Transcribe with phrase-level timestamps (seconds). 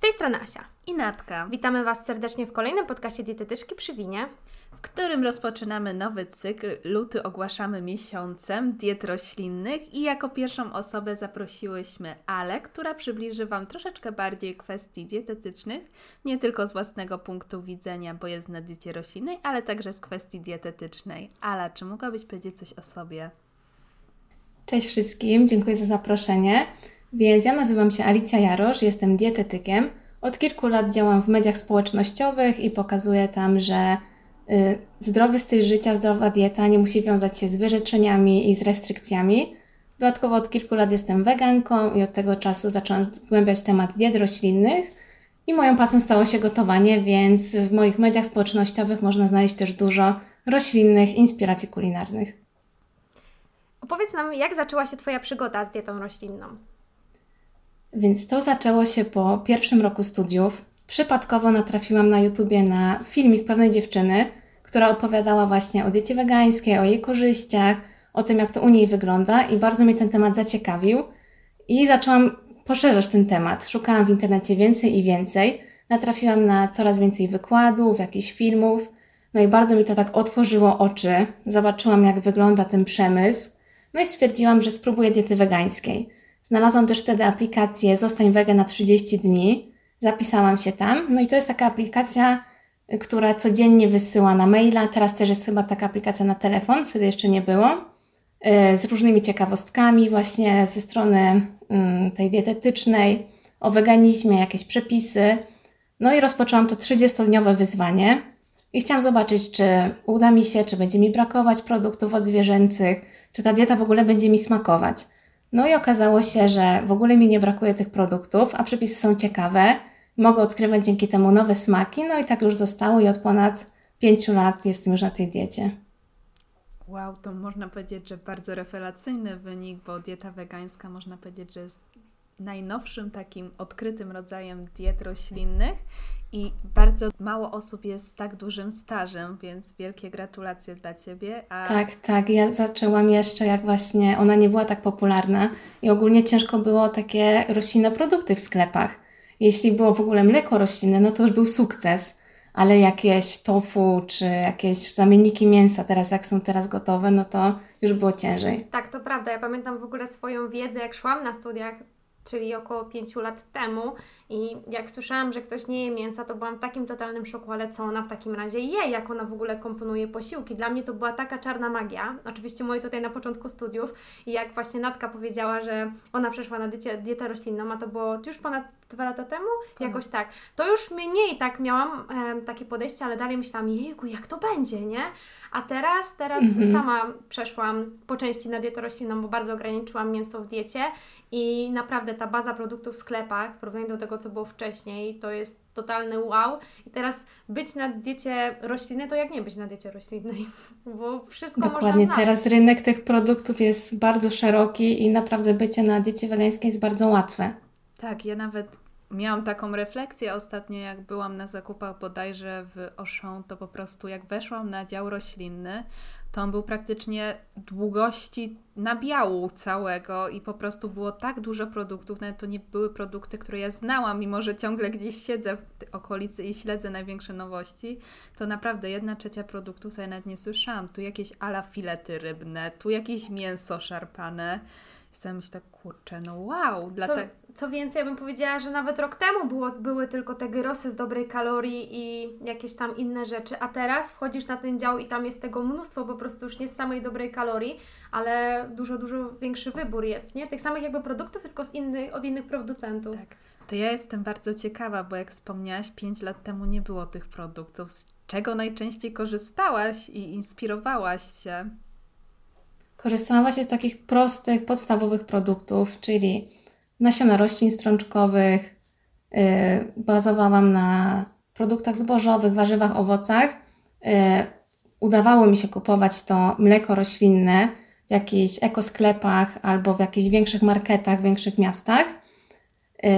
[0.00, 0.64] Z tej strony Asia.
[0.86, 1.48] I Natka.
[1.50, 4.28] Witamy Was serdecznie w kolejnym podcaście Dietetyczki przy Winie,
[4.72, 6.66] w którym rozpoczynamy nowy cykl.
[6.84, 14.12] Luty ogłaszamy miesiącem diet roślinnych i jako pierwszą osobę zaprosiłyśmy Ale, która przybliży Wam troszeczkę
[14.12, 15.82] bardziej kwestii dietetycznych,
[16.24, 20.40] nie tylko z własnego punktu widzenia, bo jest na diecie roślinnej, ale także z kwestii
[20.40, 21.30] dietetycznej.
[21.40, 23.30] Ala, czy mogłabyś powiedzieć coś o sobie?
[24.66, 26.66] Cześć wszystkim, dziękuję za zaproszenie.
[27.12, 29.90] Więc ja nazywam się Alicja Jarosz, jestem dietetykiem.
[30.20, 33.96] Od kilku lat działam w mediach społecznościowych i pokazuję tam, że
[34.50, 39.56] y, zdrowy styl życia, zdrowa dieta nie musi wiązać się z wyrzeczeniami i z restrykcjami.
[39.98, 45.00] Dodatkowo od kilku lat jestem weganką i od tego czasu zaczęłam zgłębiać temat diet roślinnych.
[45.46, 50.20] I moją pasją stało się gotowanie, więc w moich mediach społecznościowych można znaleźć też dużo
[50.46, 52.32] roślinnych inspiracji kulinarnych.
[53.80, 56.46] Opowiedz nam, jak zaczęła się Twoja przygoda z dietą roślinną?
[57.92, 60.64] Więc to zaczęło się po pierwszym roku studiów.
[60.86, 64.26] Przypadkowo natrafiłam na YouTubie na filmik pewnej dziewczyny,
[64.62, 67.76] która opowiadała właśnie o diecie wegańskiej, o jej korzyściach,
[68.12, 71.02] o tym, jak to u niej wygląda, i bardzo mnie ten temat zaciekawił.
[71.68, 73.68] I zaczęłam poszerzać ten temat.
[73.68, 75.60] Szukałam w internecie więcej i więcej.
[75.90, 78.88] Natrafiłam na coraz więcej wykładów, jakichś filmów.
[79.34, 81.26] No i bardzo mi to tak otworzyło oczy.
[81.46, 83.50] Zobaczyłam, jak wygląda ten przemysł.
[83.94, 86.08] No i stwierdziłam, że spróbuję diety wegańskiej.
[86.50, 89.72] Znalazłam też wtedy aplikację Zostań Wege na 30 dni.
[90.00, 91.06] Zapisałam się tam.
[91.08, 92.44] No i to jest taka aplikacja,
[92.94, 94.88] y, która codziennie wysyła na maila.
[94.88, 97.70] Teraz też jest chyba taka aplikacja na telefon, wtedy jeszcze nie było.
[98.72, 103.26] Y, z różnymi ciekawostkami, właśnie ze strony mm, tej dietetycznej,
[103.60, 105.38] o weganizmie, jakieś przepisy.
[106.00, 108.22] No i rozpoczęłam to 30-dniowe wyzwanie.
[108.72, 109.64] I chciałam zobaczyć, czy
[110.06, 113.00] uda mi się, czy będzie mi brakować produktów odzwierzęcych,
[113.32, 115.06] czy ta dieta w ogóle będzie mi smakować.
[115.52, 119.14] No i okazało się, że w ogóle mi nie brakuje tych produktów, a przepisy są
[119.14, 119.76] ciekawe.
[120.16, 123.66] Mogę odkrywać dzięki temu nowe smaki, no i tak już zostało i od ponad
[123.98, 125.70] pięciu lat jestem już na tej diecie.
[126.88, 131.78] Wow, to można powiedzieć, że bardzo rewelacyjny wynik, bo dieta wegańska można powiedzieć, że jest
[132.40, 135.74] najnowszym takim odkrytym rodzajem diet roślinnych
[136.32, 141.44] i bardzo mało osób jest z tak dużym stażem, więc wielkie gratulacje dla Ciebie.
[141.48, 141.68] A...
[141.68, 142.28] Tak, tak.
[142.28, 145.50] Ja zaczęłam jeszcze, jak właśnie ona nie była tak popularna
[145.82, 148.94] i ogólnie ciężko było takie roślinne produkty w sklepach.
[149.40, 152.20] Jeśli było w ogóle mleko roślinne, no to już był sukces,
[152.52, 157.92] ale jakieś tofu czy jakieś zamienniki mięsa, teraz jak są teraz gotowe, no to już
[157.92, 158.66] było ciężej.
[158.70, 159.32] Tak, to prawda.
[159.32, 161.74] Ja pamiętam w ogóle swoją wiedzę, jak szłam na studiach
[162.24, 163.92] czyli około 5 lat temu.
[164.28, 167.68] I jak słyszałam, że ktoś nie je mięsa, to byłam w takim totalnym szoku, ale
[167.68, 170.54] co ona w takim razie je, jak ona w ogóle komponuje posiłki.
[170.54, 172.18] Dla mnie to była taka czarna magia.
[172.24, 173.94] Oczywiście moje tutaj na początku studiów.
[174.26, 176.68] I jak właśnie Natka powiedziała, że ona przeszła na
[177.02, 179.46] dietę, roślinną, a to było już ponad dwa lata temu,
[179.80, 180.28] jakoś tak.
[180.56, 182.06] To już mniej tak miałam
[182.38, 185.02] e, takie podejście, ale dalej myślałam, jejku, jak to będzie, nie?
[185.52, 186.72] A teraz, teraz mhm.
[186.72, 190.80] sama przeszłam po części na dietę roślinną, bo bardzo ograniczyłam mięso w diecie
[191.32, 195.30] i naprawdę ta baza produktów w sklepach, w porównaniu do tego, co było wcześniej, to
[195.30, 196.58] jest totalny wow.
[196.86, 200.46] I teraz być na diecie roślinnej, to jak nie być na diecie roślinnej,
[200.98, 206.00] bo wszystko Dokładnie, można teraz rynek tych produktów jest bardzo szeroki i naprawdę bycie na
[206.00, 207.52] diecie wegańskiej jest bardzo łatwe.
[208.00, 208.76] Tak, ja nawet
[209.10, 214.26] miałam taką refleksję ostatnio, jak byłam na zakupach bodajże w Auchan, to po prostu jak
[214.26, 215.84] weszłam na dział roślinny,
[216.32, 222.38] to on był praktycznie długości nabiału całego i po prostu było tak dużo produktów, nawet
[222.38, 225.62] to nie były produkty, które ja znałam, mimo że ciągle gdzieś siedzę w
[225.92, 227.98] okolicy i śledzę największe nowości,
[228.36, 230.88] to naprawdę jedna trzecia produktów ja nawet nie słyszałam.
[230.88, 234.60] Tu jakieś ala filety rybne, tu jakieś mięso szarpane.
[235.12, 236.90] Sobie myślę, kurczę, no wow.
[236.90, 237.28] Dla co, te...
[237.54, 240.94] co więcej, ja bym powiedziała, że nawet rok temu było, były tylko te gyrosy z
[240.94, 245.26] dobrej kalorii i jakieś tam inne rzeczy, a teraz wchodzisz na ten dział i tam
[245.26, 249.70] jest tego mnóstwo, po prostu już nie z samej dobrej kalorii, ale dużo, dużo większy
[249.70, 250.46] wybór jest, nie?
[250.46, 253.16] Tych samych jakby produktów, tylko z innych, od innych producentów.
[253.16, 253.36] Tak.
[253.66, 257.92] To ja jestem bardzo ciekawa, bo jak wspomniałaś, 5 lat temu nie było tych produktów.
[257.92, 261.70] Z czego najczęściej korzystałaś i inspirowałaś się?
[263.02, 266.48] Korzystałam właśnie z takich prostych, podstawowych produktów, czyli
[267.00, 268.76] nasiona roślin strączkowych,
[269.32, 269.40] yy,
[269.96, 271.24] bazowałam na
[271.54, 273.50] produktach zbożowych, warzywach, owocach.
[274.04, 274.12] Yy,
[275.00, 277.68] udawało mi się kupować to mleko roślinne
[278.08, 282.06] w jakichś ekosklepach albo w jakichś większych marketach, większych miastach.
[283.02, 283.10] Yy,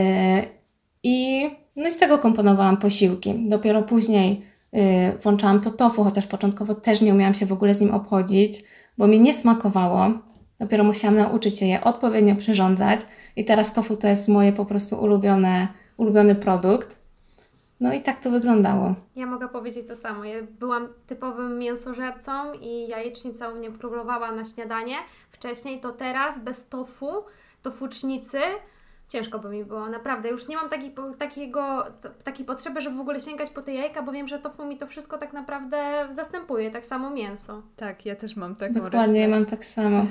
[1.03, 3.35] I, no i z tego komponowałam posiłki.
[3.49, 4.43] Dopiero później
[4.73, 4.83] yy,
[5.23, 9.07] włączałam to tofu, chociaż początkowo też nie umiałam się w ogóle z nim obchodzić bo
[9.07, 10.11] mi nie smakowało.
[10.61, 13.01] Dopiero musiałam nauczyć się je odpowiednio przyrządzać
[13.37, 16.97] i teraz tofu to jest moje po prostu ulubione ulubiony produkt.
[17.81, 18.95] No i tak to wyglądało.
[19.17, 20.25] Ja mogę powiedzieć to samo.
[20.25, 24.97] Ja byłam typowym mięsożercą i jajecznica u mnie próbowała na śniadanie.
[25.31, 27.13] Wcześniej to teraz bez tofu,
[27.63, 28.39] tofucznicy,
[29.13, 30.29] ciężko by mi było, naprawdę.
[30.29, 31.85] Już nie mam takiej, takiego,
[32.25, 34.87] takiej potrzeby, żeby w ogóle sięgać po te jajka, bo wiem, że tofu mi to
[34.87, 37.63] wszystko tak naprawdę zastępuje, tak samo mięso.
[37.77, 40.07] Tak, ja też mam taką Dokładnie, ja mam tak samo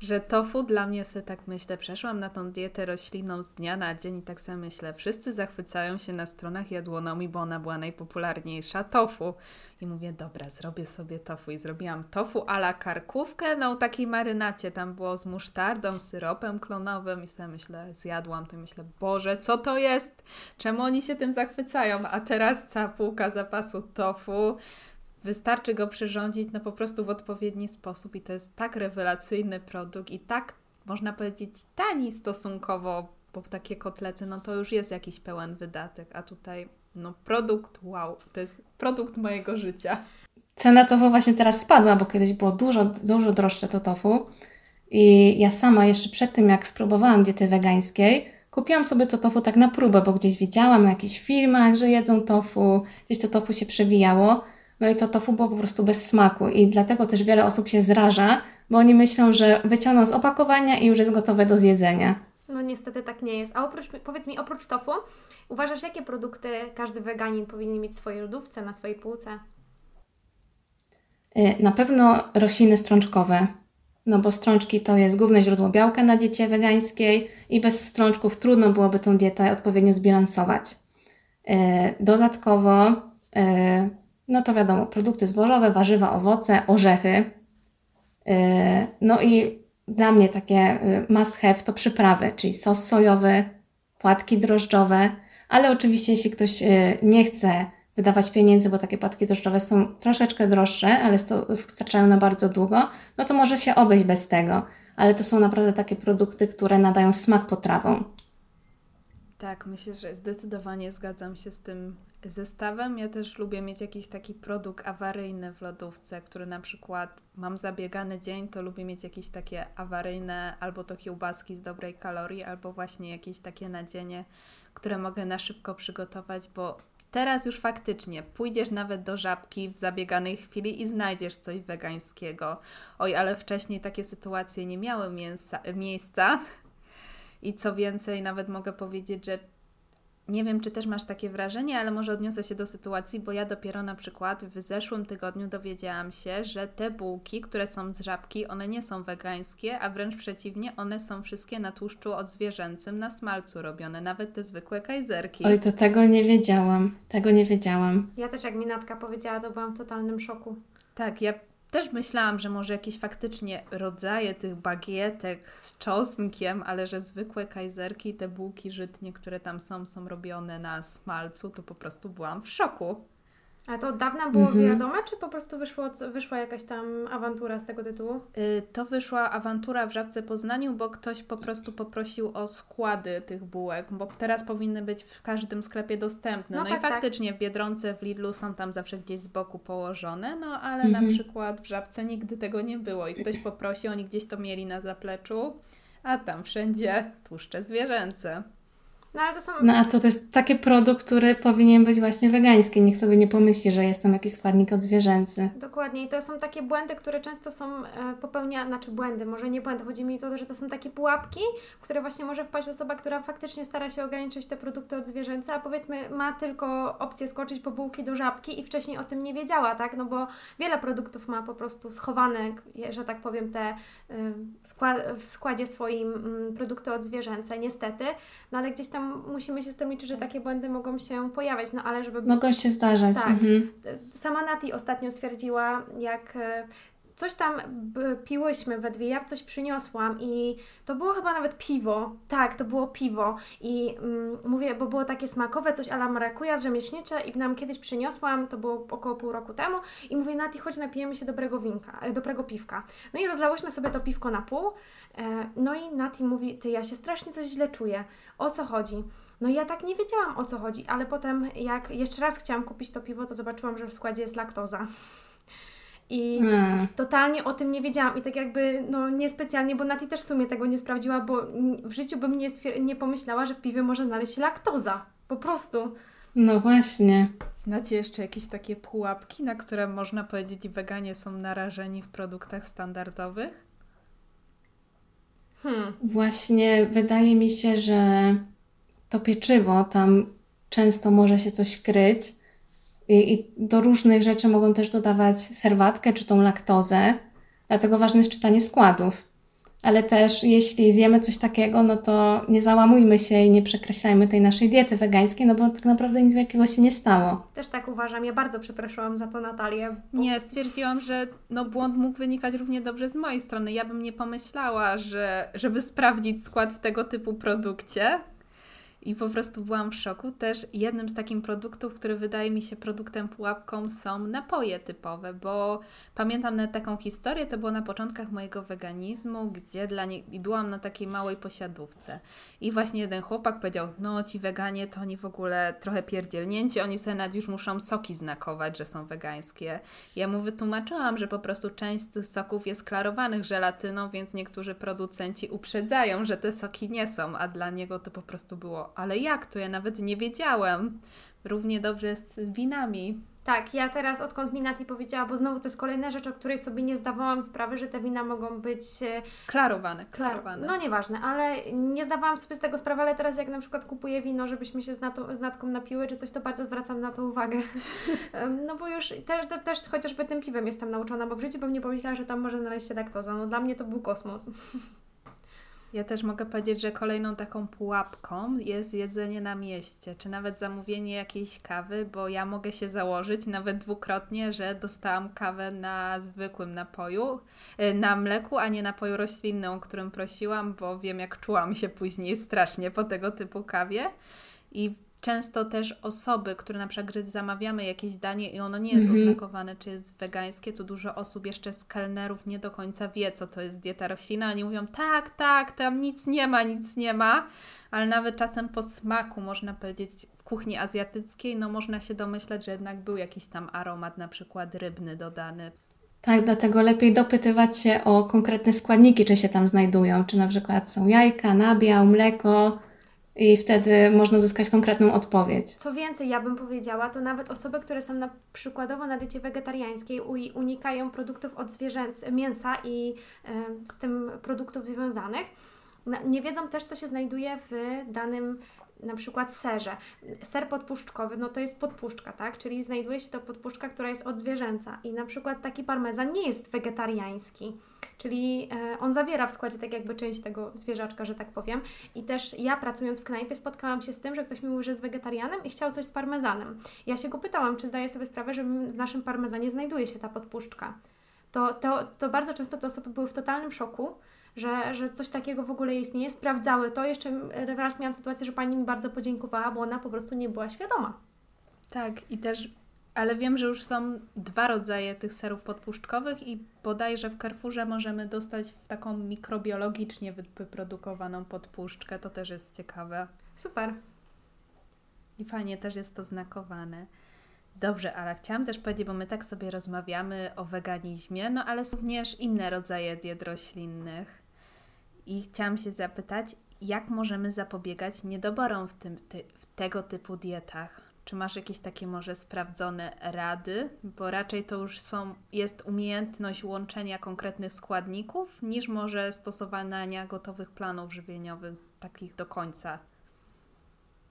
[0.00, 3.94] że tofu dla mnie sobie tak myślę, przeszłam na tą dietę roślinną z dnia na
[3.94, 8.84] dzień i tak sobie myślę, wszyscy zachwycają się na stronach jadłonomii, bo ona była najpopularniejsza,
[8.84, 9.34] tofu.
[9.80, 14.70] I mówię, dobra, zrobię sobie tofu i zrobiłam tofu a la karkówkę, no takiej marynacie,
[14.70, 19.58] tam było z musztardą, syropem klonowym i sobie myślę, zjadłam to i myślę, Boże, co
[19.58, 20.22] to jest?
[20.58, 21.98] Czemu oni się tym zachwycają?
[22.10, 24.56] A teraz cała półka zapasu tofu,
[25.24, 30.10] Wystarczy go przyrządzić no po prostu w odpowiedni sposób i to jest tak rewelacyjny produkt
[30.10, 30.54] i tak
[30.86, 36.22] można powiedzieć tani stosunkowo, bo takie kotlety no to już jest jakiś pełen wydatek, a
[36.22, 39.96] tutaj no produkt wow, to jest produkt mojego życia.
[40.54, 44.26] Cena tofu właśnie teraz spadła, bo kiedyś było dużo, dużo droższe to tofu
[44.90, 49.56] i ja sama jeszcze przed tym jak spróbowałam diety wegańskiej, kupiłam sobie to tofu tak
[49.56, 53.66] na próbę, bo gdzieś widziałam na jakichś filmach, że jedzą tofu, gdzieś to tofu się
[53.66, 54.44] przewijało
[54.80, 57.82] no i to tofu było po prostu bez smaku i dlatego też wiele osób się
[57.82, 58.40] zraża,
[58.70, 62.30] bo oni myślą, że wyciągną z opakowania i już jest gotowe do zjedzenia.
[62.48, 63.52] No niestety tak nie jest.
[63.54, 64.90] A oprócz, powiedz mi, oprócz tofu,
[65.48, 69.38] uważasz, jakie produkty każdy weganin powinien mieć w swojej lodówce, na swojej półce?
[71.38, 73.46] Y, na pewno rośliny strączkowe,
[74.06, 78.70] no bo strączki to jest główne źródło białka na diecie wegańskiej i bez strączków trudno
[78.70, 80.70] byłoby tą dietę odpowiednio zbilansować.
[81.50, 81.54] Y,
[82.00, 83.99] dodatkowo y,
[84.30, 87.30] no to wiadomo, produkty zbożowe, warzywa, owoce, orzechy.
[88.28, 88.32] Y,
[89.00, 93.44] no i dla mnie takie y, must have to przyprawy, czyli sos sojowy,
[93.98, 95.10] płatki drożdżowe,
[95.48, 97.66] ale oczywiście jeśli ktoś y, nie chce
[97.96, 101.18] wydawać pieniędzy, bo takie płatki drożdżowe są troszeczkę droższe, ale
[101.54, 102.88] starczają na bardzo długo,
[103.18, 104.62] no to może się obejść bez tego.
[104.96, 108.04] Ale to są naprawdę takie produkty, które nadają smak potrawom.
[109.38, 112.98] Tak, myślę, że zdecydowanie zgadzam się z tym zestawem.
[112.98, 118.20] Ja też lubię mieć jakiś taki produkt awaryjny w lodówce, który na przykład mam zabiegany
[118.20, 123.10] dzień, to lubię mieć jakieś takie awaryjne albo to kiełbaski z dobrej kalorii, albo właśnie
[123.10, 124.24] jakieś takie nadzienie,
[124.74, 126.78] które mogę na szybko przygotować, bo
[127.10, 132.60] teraz już faktycznie pójdziesz nawet do żabki w zabieganej chwili i znajdziesz coś wegańskiego.
[132.98, 136.40] Oj, ale wcześniej takie sytuacje nie miały mięsa, miejsca.
[137.42, 139.38] I co więcej, nawet mogę powiedzieć, że
[140.30, 143.44] nie wiem, czy też masz takie wrażenie, ale może odniosę się do sytuacji, bo ja
[143.44, 148.46] dopiero na przykład w zeszłym tygodniu dowiedziałam się, że te bułki, które są z żabki,
[148.46, 153.62] one nie są wegańskie, a wręcz przeciwnie, one są wszystkie na tłuszczu odzwierzęcym, na smalcu
[153.62, 155.44] robione, nawet te zwykłe kajzerki.
[155.44, 156.94] Oj, to tego nie wiedziałam.
[157.08, 158.10] Tego nie wiedziałam.
[158.16, 160.56] Ja też jak mi Natka powiedziała, to byłam w totalnym szoku.
[160.94, 161.34] Tak, ja
[161.70, 168.14] też myślałam, że może jakieś faktycznie rodzaje tych bagietek z czosnkiem, ale że zwykłe kajzerki,
[168.14, 172.48] te bułki żytnie, które tam są, są robione na smalcu, to po prostu byłam w
[172.48, 173.04] szoku.
[173.66, 174.68] A to od dawna było mhm.
[174.68, 178.20] wiadome, czy po prostu wyszło, wyszła jakaś tam awantura z tego tytułu?
[178.36, 183.44] Yy, to wyszła awantura w Żabce Poznaniu, bo ktoś po prostu poprosił o składy tych
[183.44, 186.56] bułek, bo teraz powinny być w każdym sklepie dostępne.
[186.56, 186.92] No, no tak, i tak.
[186.92, 187.36] faktycznie tak.
[187.36, 191.04] w Biedronce, w Lidlu są tam zawsze gdzieś z boku położone, no ale mhm.
[191.04, 194.66] na przykład w Żabce nigdy tego nie było i ktoś poprosi, oni gdzieś to mieli
[194.66, 195.56] na zapleczu,
[196.02, 198.42] a tam wszędzie tłuszcze zwierzęce.
[199.14, 199.52] No ale to są...
[199.62, 202.80] No a to, to jest taki produkt, który powinien być właśnie wegański.
[202.82, 205.50] Niech sobie nie pomyśli, że jest tam jakiś składnik odzwierzęcy.
[205.56, 206.02] Dokładnie.
[206.02, 207.88] I to są takie błędy, które często są e,
[208.20, 209.84] popełniane, znaczy błędy, może nie błędy.
[209.84, 211.40] Chodzi mi o to, że to są takie pułapki,
[211.80, 216.10] które właśnie może wpaść osoba, która faktycznie stara się ograniczyć te produkty odzwierzęce, a powiedzmy
[216.10, 219.96] ma tylko opcję skoczyć po bułki do żabki i wcześniej o tym nie wiedziała, tak?
[219.96, 220.26] No bo
[220.58, 222.38] wiele produktów ma po prostu schowane,
[222.90, 223.74] że tak powiem, te
[224.10, 228.04] y, w składzie swoim mm, produkty odzwierzęce, niestety.
[228.52, 231.30] No ale gdzieś tam tam musimy się z tym liczyć, że takie błędy mogą się
[231.30, 232.22] pojawiać, no ale żeby...
[232.22, 233.16] Mogą się zdarzać.
[233.16, 233.28] Tak.
[233.28, 233.72] Mhm.
[234.10, 236.68] Sama Nati ostatnio stwierdziła, jak e,
[237.20, 237.60] coś tam
[238.24, 242.12] piłyśmy we dwie, ja coś przyniosłam i to było chyba nawet piwo.
[242.28, 243.36] Tak, to było piwo.
[243.60, 248.48] I mm, mówię, bo było takie smakowe, coś ala marakuja, rzemieślnicze i nam kiedyś przyniosłam,
[248.48, 249.76] to było około pół roku temu
[250.10, 252.82] i mówię, Nati, chodź napijemy się dobrego winka, e, dobrego piwka.
[253.14, 254.70] No i rozlałyśmy sobie to piwko na pół,
[255.56, 258.04] no i Nati mówi, ty, ja się strasznie coś źle czuję.
[258.38, 259.04] O co chodzi?
[259.40, 262.62] No i ja tak nie wiedziałam o co chodzi, ale potem jak jeszcze raz chciałam
[262.64, 264.86] kupić to piwo, to zobaczyłam, że w składzie jest laktoza.
[266.10, 266.86] I A.
[266.96, 270.46] totalnie o tym nie wiedziałam i tak jakby, no niespecjalnie, bo Nati też w sumie
[270.46, 271.42] tego nie sprawdziła, bo
[271.84, 272.48] w życiu bym nie,
[272.80, 275.06] nie pomyślała, że w piwie może znaleźć się laktoza.
[275.28, 275.94] Po prostu.
[276.34, 277.28] No właśnie.
[277.64, 283.69] Znacie jeszcze jakieś takie pułapki, na które można powiedzieć weganie są narażeni w produktach standardowych?
[285.62, 285.92] Hmm.
[286.02, 288.34] Właśnie wydaje mi się, że
[289.08, 290.26] to pieczywo tam
[290.70, 292.34] często może się coś kryć
[293.08, 297.14] i, i do różnych rzeczy mogą też dodawać serwatkę czy tą laktozę,
[297.68, 299.29] dlatego ważne jest czytanie składów.
[299.82, 304.40] Ale też jeśli zjemy coś takiego, no to nie załamujmy się i nie przekreślajmy tej
[304.40, 307.46] naszej diety wegańskiej, no bo tak naprawdę nic wielkiego się nie stało.
[307.54, 308.24] Też tak uważam.
[308.24, 309.96] Ja bardzo przepraszałam za to Natalię.
[310.12, 313.72] bo- Nie, stwierdziłam, że no błąd mógł wynikać równie dobrze z mojej strony.
[313.72, 318.10] Ja bym nie pomyślała, że żeby sprawdzić skład w tego typu produkcie.
[319.02, 320.32] I po prostu byłam w szoku.
[320.32, 325.80] Też jednym z takich produktów, który wydaje mi się produktem pułapką, są napoje typowe, bo
[326.14, 330.18] pamiętam nawet taką historię, to było na początkach mojego weganizmu, gdzie dla nie...
[330.18, 332.20] i byłam na takiej małej posiadówce.
[332.60, 336.98] I właśnie jeden chłopak powiedział, no ci weganie to oni w ogóle trochę pierdzielnięci, oni
[336.98, 339.80] sobie już muszą soki znakować, że są wegańskie.
[340.16, 344.74] Ja mu wytłumaczyłam, że po prostu część z tych soków jest klarowanych żelatyną, więc niektórzy
[344.74, 349.18] producenci uprzedzają, że te soki nie są, a dla niego to po prostu było, ale
[349.18, 349.58] jak to?
[349.58, 351.00] Ja nawet nie wiedziałem.
[351.44, 353.20] Równie dobrze jest z winami.
[353.44, 356.58] Tak, ja teraz odkąd mi Nati powiedziała, bo znowu to jest kolejna rzecz, o której
[356.58, 360.66] sobie nie zdawałam sprawy, że te wina mogą być e, Klarowane, Klar- klarowane.
[360.66, 364.22] No nieważne, ale nie zdawałam sobie z tego sprawy, ale teraz jak na przykład kupuję
[364.22, 367.24] wino, żebyśmy się z, natą, z Natką napiły czy coś, to bardzo zwracam na to
[367.24, 367.58] uwagę.
[368.66, 371.72] No bo już też, też, też chociażby tym piwem jestem nauczona, bo w życiu bym
[371.72, 373.34] nie pomyślała, że tam może znaleźć się laktoza.
[373.34, 374.46] No dla mnie to był kosmos.
[375.92, 381.14] Ja też mogę powiedzieć, że kolejną taką pułapką jest jedzenie na mieście, czy nawet zamówienie
[381.14, 387.40] jakiejś kawy, bo ja mogę się założyć nawet dwukrotnie, że dostałam kawę na zwykłym napoju,
[387.80, 391.88] y, na mleku, a nie napoju roślinnym, o którym prosiłam, bo wiem jak czułam się
[391.88, 394.10] później strasznie po tego typu kawie.
[394.72, 399.06] I często też osoby, które na przykład gdy zamawiamy jakieś danie i ono nie jest
[399.06, 399.22] Mhm.
[399.28, 403.46] oznakowane, czy jest wegańskie, to dużo osób jeszcze z kelnerów nie do końca wie, co
[403.46, 404.50] to jest dieta roślinna.
[404.50, 407.46] Oni mówią, tak, tak, tam nic nie ma, nic nie ma,
[407.90, 412.72] ale nawet czasem po smaku, można powiedzieć, w kuchni azjatyckiej, no można się domyśleć, że
[412.72, 415.72] jednak był jakiś tam aromat, na przykład rybny dodany.
[416.20, 420.92] Tak, dlatego lepiej dopytywać się o konkretne składniki, czy się tam znajdują, czy na przykład
[420.92, 422.78] są jajka, nabiał, mleko
[423.36, 425.74] i wtedy można uzyskać konkretną odpowiedź.
[425.74, 430.20] Co więcej, ja bym powiedziała, to nawet osoby, które są na, przykładowo na diecie wegetariańskiej
[430.54, 435.46] unikają produktów od zwierzęc, mięsa i em, z tym produktów związanych,
[436.24, 438.58] nie wiedzą też, co się znajduje w danym
[439.02, 439.96] na przykład serze.
[440.42, 442.58] Ser podpuszczkowy, no to jest podpuszczka, tak?
[442.58, 446.70] Czyli znajduje się to podpuszczka, która jest odzwierzęca i na przykład taki parmezan nie jest
[446.70, 447.72] wegetariański.
[448.18, 451.80] Czyli e, on zawiera w składzie tak jakby część tego zwierzaczka, że tak powiem.
[452.14, 454.90] I też ja pracując w knajpie spotkałam się z tym, że ktoś mi mówił, że
[454.90, 456.80] jest wegetarianem i chciał coś z parmezanem.
[457.06, 460.28] Ja się go pytałam, czy zdaje sobie sprawę, że w naszym parmezanie znajduje się ta
[460.28, 460.94] podpuszczka.
[461.52, 464.14] To, to, to bardzo często te osoby były w totalnym szoku,
[464.56, 466.30] że, że coś takiego w ogóle istnieje.
[466.30, 467.04] Sprawdzały to.
[467.04, 467.40] Jeszcze
[467.76, 471.18] raz miałam sytuację, że pani mi bardzo podziękowała, bo ona po prostu nie była świadoma.
[471.90, 472.70] Tak, i też,
[473.14, 478.26] ale wiem, że już są dwa rodzaje tych serów podpuszczkowych i bodajże w Carrefourze możemy
[478.26, 483.26] dostać taką mikrobiologicznie wy- wyprodukowaną podpuszczkę, to też jest ciekawe.
[483.56, 483.94] Super.
[485.38, 487.06] I fajnie też jest to znakowane.
[487.76, 491.96] Dobrze, ale chciałam też powiedzieć, bo my tak sobie rozmawiamy o weganizmie, no ale są
[491.96, 494.39] również inne rodzaje diet roślinnych.
[495.26, 501.00] I chciałam się zapytać, jak możemy zapobiegać niedoborom w, tym, ty, w tego typu dietach?
[501.24, 503.88] Czy masz jakieś takie może sprawdzone rady?
[504.04, 511.14] Bo raczej to już są, jest umiejętność łączenia konkretnych składników, niż może stosowania gotowych planów
[511.14, 512.98] żywieniowych, takich do końca.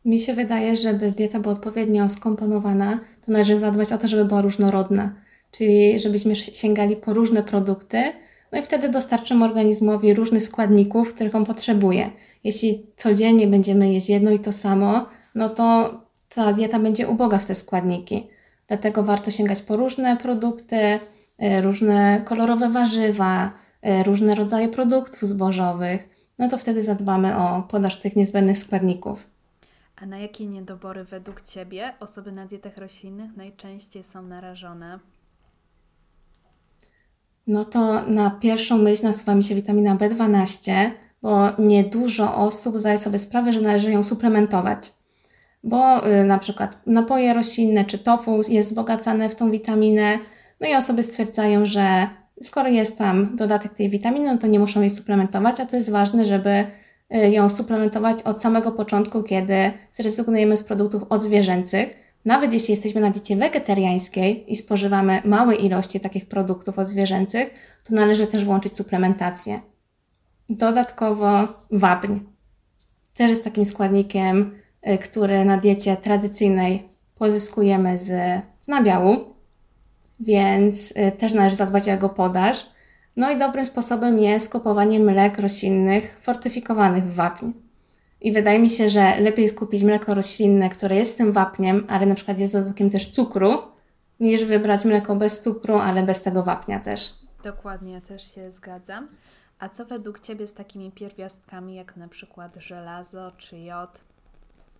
[0.06, 4.42] Mi się wydaje, żeby dieta była odpowiednio skomponowana, to należy zadbać o to, żeby była
[4.42, 5.16] różnorodna.
[5.52, 8.14] Czyli żebyśmy sięgali po różne produkty,
[8.52, 12.12] no i wtedy dostarczymy organizmowi różnych składników, których on potrzebuje.
[12.44, 15.94] Jeśli codziennie będziemy jeść jedno i to samo, no to
[16.36, 18.28] ta dieta będzie uboga w te składniki.
[18.68, 21.00] Dlatego warto sięgać po różne produkty,
[21.38, 23.52] e, różne kolorowe warzywa,
[23.82, 26.10] e, różne rodzaje produktów zbożowych.
[26.38, 29.28] No to wtedy zadbamy o podaż tych niezbędnych składników.
[30.02, 35.00] A na jakie niedobory według Ciebie osoby na dietach roślinnych najczęściej są narażone?
[37.50, 40.90] No to na pierwszą myśl nasuwa mi się witamina B12,
[41.22, 44.92] bo niedużo osób zdaje sobie sprawę, że należy ją suplementować.
[45.64, 50.20] Bo y, na przykład napoje roślinne czy tofu jest wzbogacane w tą witaminę,
[50.62, 52.08] No i osoby stwierdzają, że
[52.44, 55.92] skoro jest tam dodatek tej witaminy, no to nie muszą jej suplementować, a to jest
[55.92, 56.66] ważne, żeby
[57.16, 62.09] y, ją suplementować od samego początku, kiedy zrezygnujemy z produktów odzwierzęcych.
[62.26, 67.50] Nawet jeśli jesteśmy na diecie wegetariańskiej i spożywamy małe ilości takich produktów odzwierzęcych,
[67.84, 69.60] to należy też włączyć suplementację.
[70.50, 72.20] Dodatkowo wapń.
[73.16, 74.56] Też jest takim składnikiem,
[74.90, 78.08] y, który na diecie tradycyjnej pozyskujemy z,
[78.62, 79.18] z nabiału,
[80.20, 82.66] więc y, też należy zadbać o jego podaż.
[83.18, 87.52] No i dobrym sposobem jest kupowanie mlek roślinnych fortyfikowanych w wapń.
[88.22, 92.06] I wydaje mi się, że lepiej jest kupić mleko roślinne, które jest tym wapniem, ale
[92.06, 93.62] na przykład jest dodatkiem też cukru,
[94.20, 97.14] niż wybrać mleko bez cukru, ale bez tego wapnia też.
[97.44, 99.08] Dokładnie, też się zgadzam.
[99.60, 104.02] A co według Ciebie z takimi pierwiastkami, jak na przykład żelazo czy jod?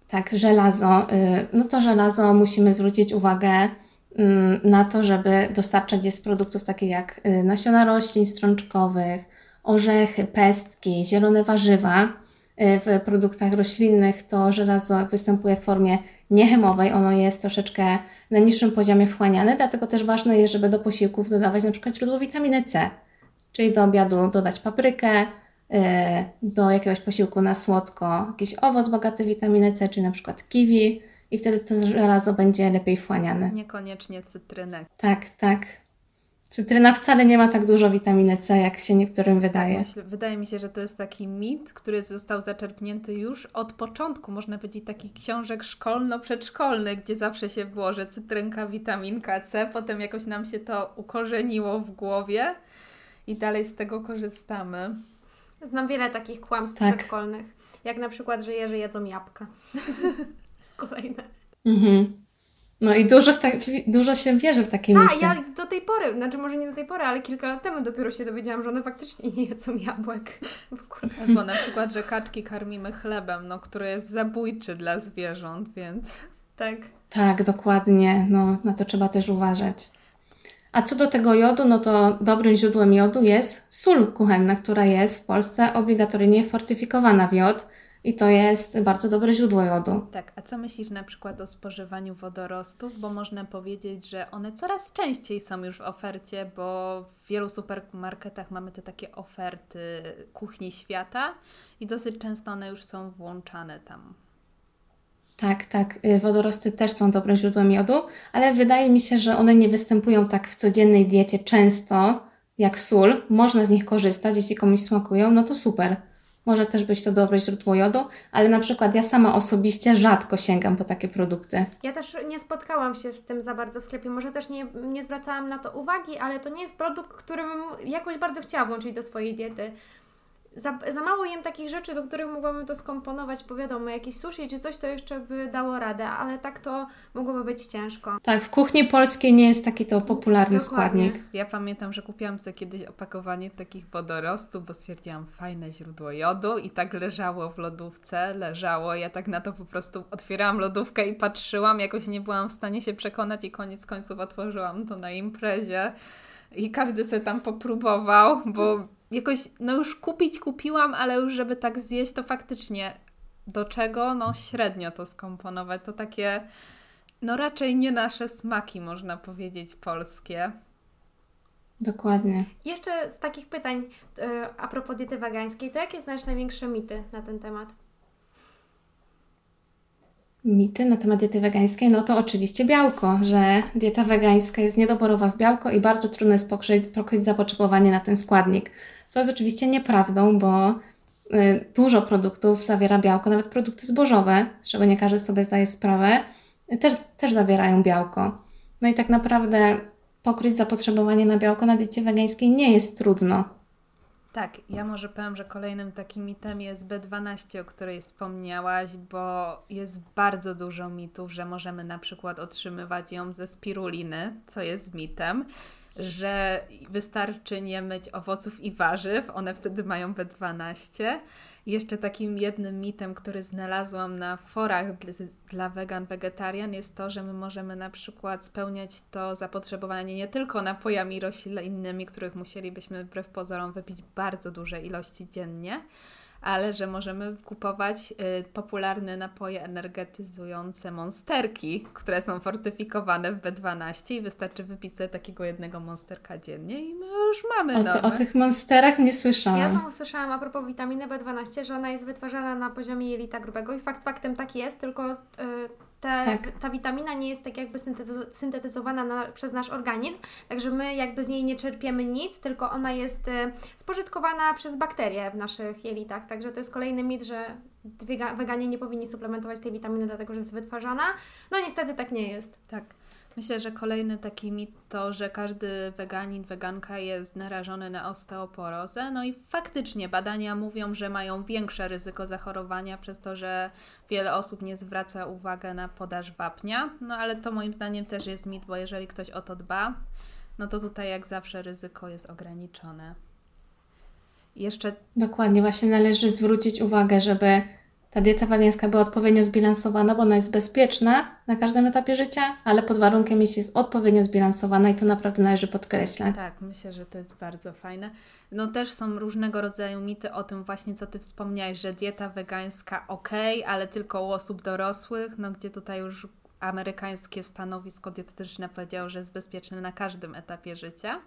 [0.08, 1.08] Tak, żelazo.
[1.14, 3.70] Y, no to żelazo musimy zwrócić uwagę
[4.16, 9.22] mm, na to, żeby dostarczać je z produktów takich jak y, nasiona roślin strączkowych,
[9.64, 12.14] orzechy, pestki, zielone warzywa.
[12.62, 15.98] Y, w produktach roślinnych to żelazo występuje w formie
[16.32, 17.98] niechemowej, ono jest troszeczkę
[18.32, 22.20] na niższym poziomie wchłaniane, dlatego też ważne jest, żeby do posiłków dodawać na przykład źródło
[22.20, 22.90] witaminy C,
[23.52, 25.26] czyli do obiadu dodać paprykę,
[26.42, 31.02] do jakiegoś posiłku na słodko jakiś owoc bogaty w witaminę C, czyli na przykład kiwi
[31.32, 33.52] i wtedy to żelazo będzie lepiej wchłaniane.
[33.52, 34.88] Niekoniecznie cytrynek.
[34.98, 35.66] Tak, tak.
[36.50, 39.84] Cytryna wcale nie ma tak dużo witaminy C, jak się niektórym wydaje.
[40.06, 44.58] Wydaje mi się, że to jest taki mit, który został zaczerpnięty już od początku, można
[44.58, 50.46] powiedzieć, takich książek szkolno-przedszkolnych, gdzie zawsze się było, że cytrynka, witaminka C, potem jakoś nam
[50.46, 52.48] się to ukorzeniło w głowie
[53.28, 54.96] i dalej z tego korzystamy.
[55.62, 56.96] Znam wiele takich kłamstw tak.
[56.96, 57.46] przedszkolnych.
[57.84, 59.48] Jak na przykład, że jeże jedzą jabłka.
[60.60, 61.24] jest kolejne.
[61.66, 62.29] Mhm.
[62.82, 63.48] No i dużo, ta,
[63.88, 66.86] dużo się wierzy w takie Tak, ja do tej pory, znaczy może nie do tej
[66.86, 70.40] pory, ale kilka lat temu dopiero się dowiedziałam, że one faktycznie nie jedzą jabłek.
[71.22, 76.12] Albo na przykład, że kaczki karmimy chlebem, no, który jest zabójczy dla zwierząt, więc...
[76.56, 76.78] Tak.
[77.10, 78.28] Tak, dokładnie.
[78.30, 79.90] No, na to trzeba też uważać.
[80.72, 85.24] A co do tego jodu, no to dobrym źródłem jodu jest sól kuchenna, która jest
[85.24, 87.66] w Polsce obligatoryjnie fortyfikowana w jod
[88.10, 90.08] i to jest bardzo dobre źródło jodu.
[90.12, 93.00] Tak, a co myślisz na przykład o spożywaniu wodorostów?
[93.00, 98.52] Bo można powiedzieć, że one coraz częściej są już w ofercie, bo w wielu supermarketach
[98.52, 99.80] mamy te takie oferty
[100.34, 101.34] kuchni świata
[101.80, 104.14] i dosyć często one już są włączane tam.
[105.38, 106.00] Tak, tak.
[106.06, 107.94] Y, wodorosty też są dobrym źródłem jodu,
[108.34, 112.24] ale wydaje mi się, że one nie występują tak w codziennej diecie często
[112.58, 113.22] jak sól.
[113.30, 116.09] Można z nich korzystać, jeśli komuś smakują, no to super.
[116.50, 120.76] Może też być to dobre źródło jodu, ale na przykład ja sama osobiście rzadko sięgam
[120.76, 121.66] po takie produkty.
[121.84, 124.10] Ja też nie spotkałam się z tym za bardzo w sklepie.
[124.10, 127.90] Może też nie, nie zwracałam na to uwagi, ale to nie jest produkt, który bym
[127.90, 129.72] jakoś bardzo chciała włączyć do swojej diety
[130.56, 134.48] za, za mało jem takich rzeczy, do których mogłabym to skomponować, bo wiadomo, jakieś sushi
[134.48, 138.18] czy coś to jeszcze by dało radę, ale tak to mogłoby być ciężko.
[138.24, 141.10] Tak, w kuchni polskiej nie jest taki to popularny Dokładnie.
[141.10, 141.34] składnik.
[141.34, 146.70] Ja pamiętam, że kupiłam sobie kiedyś opakowanie takich wodorostów, bo stwierdziłam, fajne źródło jodu i
[146.70, 151.80] tak leżało w lodówce, leżało, ja tak na to po prostu otwierałam lodówkę i patrzyłam,
[151.80, 155.94] jakoś nie byłam w stanie się przekonać i koniec końców otworzyłam to na imprezie
[156.56, 161.80] i każdy sobie tam popróbował, bo jakoś, no już kupić kupiłam, ale już żeby tak
[161.80, 162.94] zjeść, to faktycznie
[163.48, 164.14] do czego?
[164.14, 165.82] No średnio to skomponować.
[165.86, 166.42] To takie,
[167.22, 170.52] no raczej nie nasze smaki, można powiedzieć, polskie.
[171.82, 172.46] Dokładnie.
[172.66, 173.84] Jeszcze z takich pytań
[174.18, 174.26] yy,
[174.58, 177.70] a propos diety wegańskiej, to jakie znasz największe mity na ten temat?
[180.46, 185.38] Mity na temat diety wegańskiej, no to oczywiście białko, że dieta wegańska jest niedoborowa w
[185.38, 188.72] białko i bardzo trudno jest pokryć, pokryć zapotrzebowanie na ten składnik
[189.10, 190.70] co jest oczywiście nieprawdą, bo
[191.34, 196.24] y, dużo produktów zawiera białko, nawet produkty zbożowe, z czego nie każdy sobie zdaje sprawę,
[196.80, 198.42] też, też zawierają białko.
[198.82, 199.78] No i tak naprawdę
[200.24, 203.44] pokryć zapotrzebowanie na białko na diecie wegańskiej nie jest trudno.
[204.34, 210.00] Tak, ja może powiem, że kolejnym takim mitem jest B12, o której wspomniałaś, bo jest
[210.16, 215.46] bardzo dużo mitów, że możemy na przykład otrzymywać ją ze spiruliny, co jest mitem
[216.00, 221.20] że wystarczy nie myć owoców i warzyw, one wtedy mają B12.
[221.66, 224.86] Jeszcze takim jednym mitem, który znalazłam na forach
[225.50, 230.62] dla wegan, wegetarian jest to, że my możemy na przykład spełniać to zapotrzebowanie nie tylko
[230.62, 235.82] napojami roślinnymi, których musielibyśmy wbrew pozorom wypić bardzo duże ilości dziennie,
[236.42, 244.22] ale że możemy kupować y, popularne napoje energetyzujące monsterki, które są fortyfikowane w B12 i
[244.22, 248.36] wystarczy wypić sobie takiego jednego monsterka dziennie i my już mamy O, ty, o tych
[248.36, 249.60] monsterach nie słyszałam.
[249.60, 253.74] Ja znowu słyszałam a propos witaminy B12, że ona jest wytwarzana na poziomie jelita grubego
[253.74, 255.16] i fakt faktem tak jest, tylko y,
[256.02, 256.52] te, Tak.
[256.60, 261.24] ta witamina nie jest tak jakby syntetyzo- syntetyzowana na, przez nasz organizm, także my jakby
[261.24, 263.32] z niej nie czerpiemy nic, tylko ona jest y,
[263.76, 268.78] spożytkowana przez bakterie w naszych jelitach, także to jest kolejny mit, że wega- weganie nie
[268.78, 271.04] powinni suplementować tej witaminy, dlatego że jest wytwarzana.
[271.52, 272.58] No niestety tak nie jest.
[272.68, 272.84] Tak.
[273.40, 279.12] Myślę, że kolejny taki mit to, że każdy weganin, weganka jest narażony na osteoporozę.
[279.12, 283.70] No i faktycznie badania mówią, że mają większe ryzyko zachorowania przez to, że
[284.10, 286.90] wiele osób nie zwraca uwagi na podaż wapnia.
[287.02, 289.94] No ale to moim zdaniem też jest mit, bo jeżeli ktoś o to dba,
[290.58, 293.16] no to tutaj jak zawsze ryzyko jest ograniczone.
[294.56, 297.62] Jeszcze Dokładnie, właśnie należy zwrócić uwagę, żeby
[298.12, 302.84] ta dieta wegańska była odpowiednio zbilansowana, bo ona jest bezpieczna na każdym etapie życia, ale
[302.84, 306.36] pod warunkiem, jeśli jest odpowiednio zbilansowana i to naprawdę należy podkreślać.
[306.36, 308.12] Tak, myślę, że to jest bardzo fajne.
[308.52, 313.06] No też są różnego rodzaju mity o tym właśnie, co Ty wspomniałeś, że dieta wegańska
[313.08, 313.30] ok,
[313.68, 316.28] ale tylko u osób dorosłych, no gdzie tutaj już
[316.60, 321.22] amerykańskie stanowisko dietetyczne powiedziało, że jest bezpieczne na każdym etapie życia.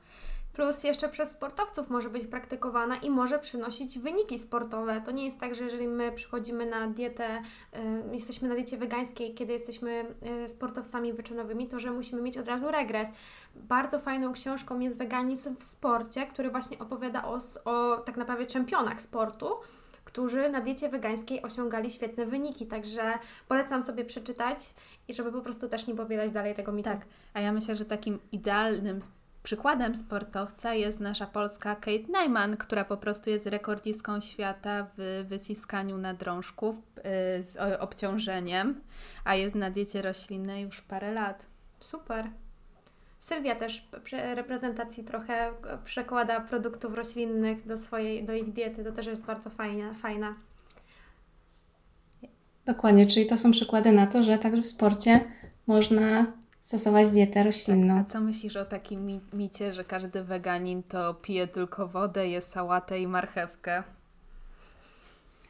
[0.53, 5.03] Plus jeszcze przez sportowców może być praktykowana i może przynosić wyniki sportowe.
[5.05, 7.79] To nie jest tak, że jeżeli my przychodzimy na dietę, y,
[8.13, 12.71] jesteśmy na diecie wegańskiej, kiedy jesteśmy y, sportowcami wyczynowymi, to że musimy mieć od razu
[12.71, 13.09] regres.
[13.55, 19.03] Bardzo fajną książką jest Weganizm w sporcie, który właśnie opowiada o, o tak naprawdę czempionach
[19.03, 19.49] sportu,
[20.05, 22.67] którzy na diecie wegańskiej osiągali świetne wyniki.
[22.67, 24.75] Także polecam sobie przeczytać
[25.09, 26.91] i żeby po prostu też nie powielać dalej tego mitu.
[26.91, 29.01] Tak, a ja myślę, że takim idealnym
[29.43, 35.99] przykładem sportowca jest nasza polska Kate Najman, która po prostu jest rekordzistką świata w wyciskaniu
[35.99, 37.03] nadrążków yy,
[37.43, 38.81] z obciążeniem,
[39.25, 41.47] a jest na diecie roślinnej już parę lat.
[41.81, 42.31] Super.
[43.23, 45.53] Sylwia też przy reprezentacji trochę e,
[45.85, 48.85] przekłada produktów roślinnych do swojej, do ich diety.
[48.85, 50.35] To też jest bardzo fajne, fajna.
[52.65, 55.21] Dokładnie, czyli to są przykłady na to, że także w sporcie
[55.67, 56.27] można
[56.67, 58.05] stosować dietę A roślinną.
[58.09, 63.01] co myślisz o takim mi- micie, że każdy weganin to pije tylko wodę, je sałatę
[63.01, 63.83] i marchewkę?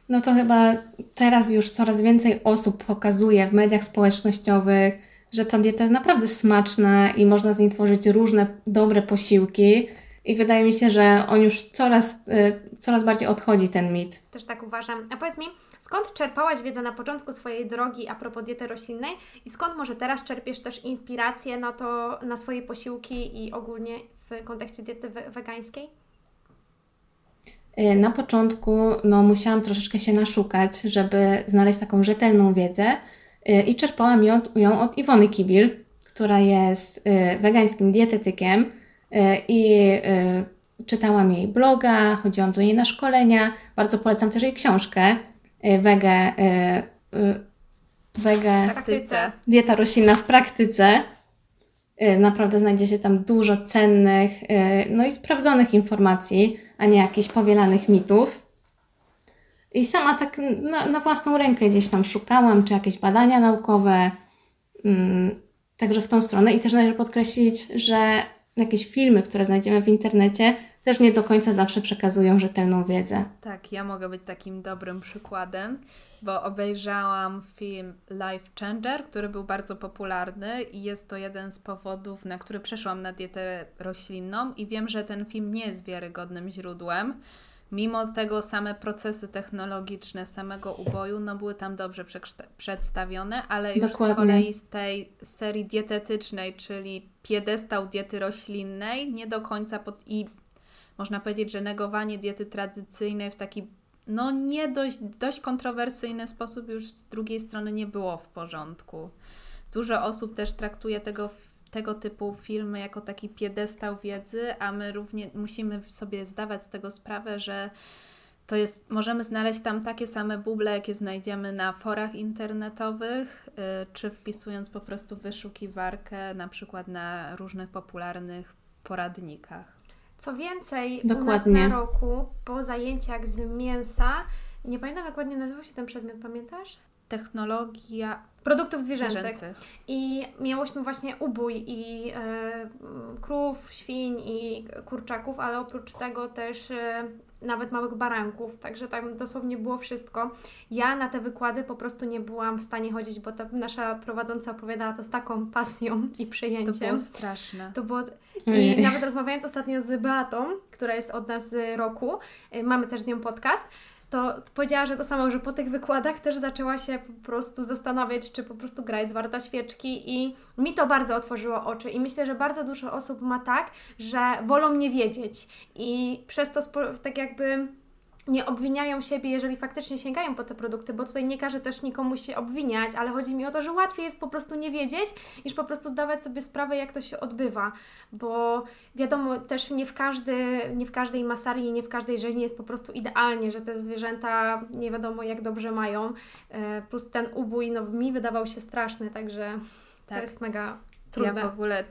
[0.09, 0.73] No to chyba
[1.15, 4.93] teraz już coraz więcej osób pokazuje w mediach społecznościowych,
[5.33, 9.87] że ta dieta jest naprawdę smaczna i można z niej tworzyć różne dobre posiłki.
[10.25, 14.19] I wydaje mi się, że on już coraz, y, coraz bardziej odchodzi ten mit.
[14.31, 15.09] Też tak uważam.
[15.13, 15.45] A powiedz mi,
[15.83, 19.11] skąd czerpałaś wiedzę na początku swojej drogi a propos diety roślinnej
[19.45, 23.95] i skąd może teraz czerpiesz też inspirację na to, na swoje posiłki i ogólnie
[24.29, 25.89] w kontekście diety we- wegańskiej?
[27.79, 28.71] Y, Na początku
[29.03, 32.97] no, musiałam troszeczkę się naszukać, żeby znaleźć taką rzetelną wiedzę
[33.49, 35.69] y, i czerpałam ją, ją od Iwony Kibil,
[36.05, 38.71] która jest y, wegańskim dietetykiem
[39.47, 39.91] i
[40.85, 43.51] czytałam jej bloga, chodziłam do niej na szkolenia.
[43.75, 45.15] Bardzo polecam też jej książkę
[45.79, 47.39] Wege, y, y,
[48.17, 49.31] Wege Praktyce.
[49.47, 51.03] Dieta roślinna w praktyce.
[52.01, 54.47] Y, Naprawdę znajdzie się tam dużo cennych, y,
[54.89, 58.43] no i sprawdzonych informacji, a nie jakichś powielanych mitów.
[59.73, 64.11] I sama tak na, na własną rękę gdzieś tam szukałam, czy jakieś badania naukowe,
[64.85, 65.41] mm,
[65.77, 66.53] także w tą stronę.
[66.53, 68.23] I też należy podkreślić, że
[68.57, 73.25] jakieś filmy, które znajdziemy w internecie, też nie do końca zawsze przekazują rzetelną wiedzę.
[73.41, 75.79] Tak, ja mogę być takim dobrym przykładem,
[76.21, 82.25] bo obejrzałam film Life Changer, który był bardzo popularny i jest to jeden z powodów,
[82.25, 87.21] na który przeszłam na dietę roślinną i wiem, że ten film nie jest wiarygodnym źródłem.
[87.71, 92.05] Mimo tego same procesy technologiczne samego uboju no, były tam dobrze
[92.57, 94.13] przedstawione, ale już Dokładnie.
[94.13, 100.01] z kolei z tej serii dietetycznej, czyli piedestał diety roślinnej, nie do końca pod...
[100.05, 100.25] i
[100.97, 103.67] można powiedzieć, że negowanie diety tradycyjnej w taki
[104.07, 109.09] no nie dość, dość kontrowersyjny sposób już z drugiej strony nie było w porządku.
[109.73, 111.29] Dużo osób też traktuje tego,
[111.73, 116.91] tego typu filmy jako taki piedestał wiedzy, a my równie musimy sobie zdawać z tego
[116.91, 117.69] sprawę, że
[118.47, 124.09] to jest, możemy znaleźć tam takie same buble, jakie znajdziemy na forach internetowych, yy, czy
[124.09, 129.77] wpisując po prostu wyszukiwarkę na przykład na różnych popularnych poradnikach.
[130.17, 131.23] Co więcej, Dokładnie.
[131.23, 134.13] u nas na roku po zajęciach z mięsa,
[134.65, 136.77] nie pamiętam jak ładnie nazywał się ten przedmiot, pamiętasz?
[137.07, 139.19] Technologia, produktów zwierzęcych.
[139.21, 139.57] Zwierzęcych.
[139.87, 142.69] I miałyśmy właśnie ubój i e,
[143.21, 147.07] krów, świń i kurczaków, ale oprócz tego też e,
[147.41, 150.31] nawet małych baranków, także tam dosłownie było wszystko.
[150.71, 154.51] Ja na te wykłady po prostu nie byłam w stanie chodzić, bo ta nasza prowadząca
[154.51, 156.87] opowiadała to z taką pasją i To przejęciem.
[156.87, 157.71] było straszne.
[157.75, 157.99] To było...
[158.45, 162.13] I nawet rozmawiając ostatnio z Beatą, która jest od nas z roku,
[162.55, 163.67] y, mamy też z nią podcast,
[164.13, 168.31] to powiedziała, że to samo, że po tych wykładach też zaczęła się po prostu zastanawiać,
[168.31, 172.25] czy po prostu gra jest warta świeczki i mi to bardzo otworzyło oczy i myślę,
[172.25, 176.59] że bardzo dużo osób ma tak, że wolą nie wiedzieć i przez to
[177.03, 177.67] tak jakby
[178.27, 182.17] nie obwiniają siebie, jeżeli faktycznie sięgają po te produkty, bo tutaj nie każę też nikomu
[182.17, 185.09] się obwiniać, ale chodzi mi o to, że łatwiej jest po prostu nie wiedzieć,
[185.45, 187.71] niż po prostu zdawać sobie sprawę, jak to się odbywa,
[188.11, 188.63] bo
[188.95, 192.63] wiadomo, też nie w, każdy, nie w każdej masarii, nie w każdej rzeźni jest po
[192.63, 196.13] prostu idealnie, że te zwierzęta nie wiadomo jak dobrze mają,
[196.49, 199.57] e, plus ten ubój, no mi wydawał się straszny, także
[200.05, 200.21] to Tak.
[200.21, 200.77] jest mega Ja
[201.11, 201.41] trudne.
[201.41, 201.83] w ogóle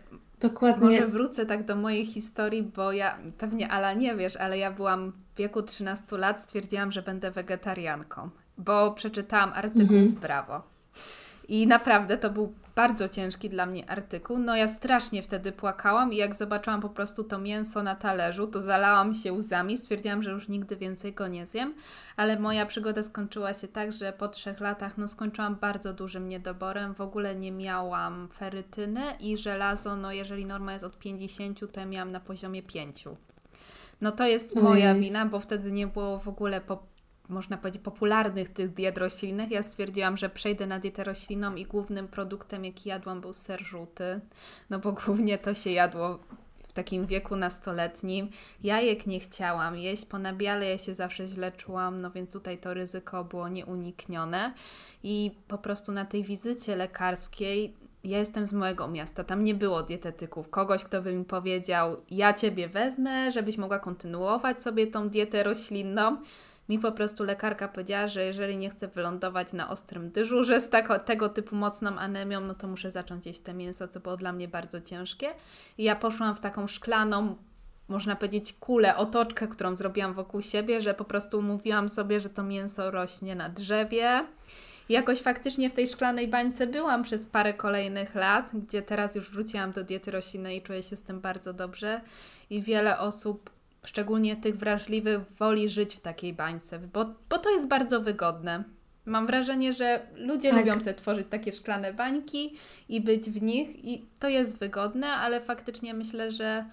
[0.42, 0.86] Dokładnie.
[0.86, 5.12] Może wrócę tak do mojej historii, bo ja pewnie Ala nie wiesz, ale ja byłam
[5.12, 10.08] w wieku 13 lat, stwierdziłam, że będę wegetarianką, bo przeczytałam artykuł Mhm.
[10.08, 10.62] w Brawo.
[11.48, 14.38] I naprawdę to był bardzo ciężki dla mnie artykuł.
[14.38, 18.60] No ja strasznie wtedy płakałam i jak zobaczyłam po prostu to mięso na talerzu, to
[18.60, 21.74] zalałam się łzami, stwierdziłam, że już nigdy więcej go nie zjem,
[22.16, 26.94] ale moja przygoda skończyła się tak, że po trzech latach no skończyłam bardzo dużym niedoborem,
[26.94, 31.86] w ogóle nie miałam ferytyny i żelazo, no jeżeli norma jest od 50, to ja
[31.86, 33.04] miałam na poziomie 5.
[34.00, 35.00] No to jest moja Ojej.
[35.00, 36.82] wina, bo wtedy nie było w ogóle po,
[37.28, 39.50] można powiedzieć popularnych tych diet roślinnych.
[39.50, 44.20] Ja stwierdziłam, że przejdę na dietę roślinną i głównym produktem, jaki jadłam, był ser żółty.
[44.70, 46.18] No bo głównie to się jadło
[46.68, 48.30] w takim wieku nastoletnim.
[48.62, 52.74] Jajek nie chciałam jeść, po nabiale ja się zawsze źle czułam, no więc tutaj to
[52.74, 54.54] ryzyko było nieuniknione.
[55.02, 59.82] I po prostu na tej wizycie lekarskiej ja jestem z małego miasta, tam nie było
[59.82, 65.42] dietetyków, kogoś, kto by mi powiedział, ja Ciebie wezmę, żebyś mogła kontynuować sobie tą dietę
[65.42, 66.16] roślinną.
[66.68, 70.98] Mi po prostu lekarka powiedziała, że jeżeli nie chcę wylądować na ostrym dyżurze z tako,
[70.98, 74.48] tego typu mocną anemią, no to muszę zacząć jeść te mięso, co było dla mnie
[74.48, 75.34] bardzo ciężkie.
[75.78, 77.36] I ja poszłam w taką szklaną,
[77.88, 82.42] można powiedzieć, kulę, otoczkę, którą zrobiłam wokół siebie, że po prostu mówiłam sobie, że to
[82.42, 84.24] mięso rośnie na drzewie.
[84.88, 89.30] I Jakoś faktycznie w tej szklanej bańce byłam przez parę kolejnych lat, gdzie teraz już
[89.30, 92.00] wróciłam do diety roślinnej i czuję się z tym bardzo dobrze.
[92.50, 93.50] I wiele osób,
[93.86, 98.64] szczególnie tych wrażliwych, woli żyć w takiej bańce, bo, bo to jest bardzo wygodne.
[99.06, 100.58] Mam wrażenie, że ludzie Tak.
[100.58, 102.56] lubią sobie tworzyć takie szklane bańki
[102.88, 106.64] i być w nich, i to jest wygodne, ale faktycznie myślę, że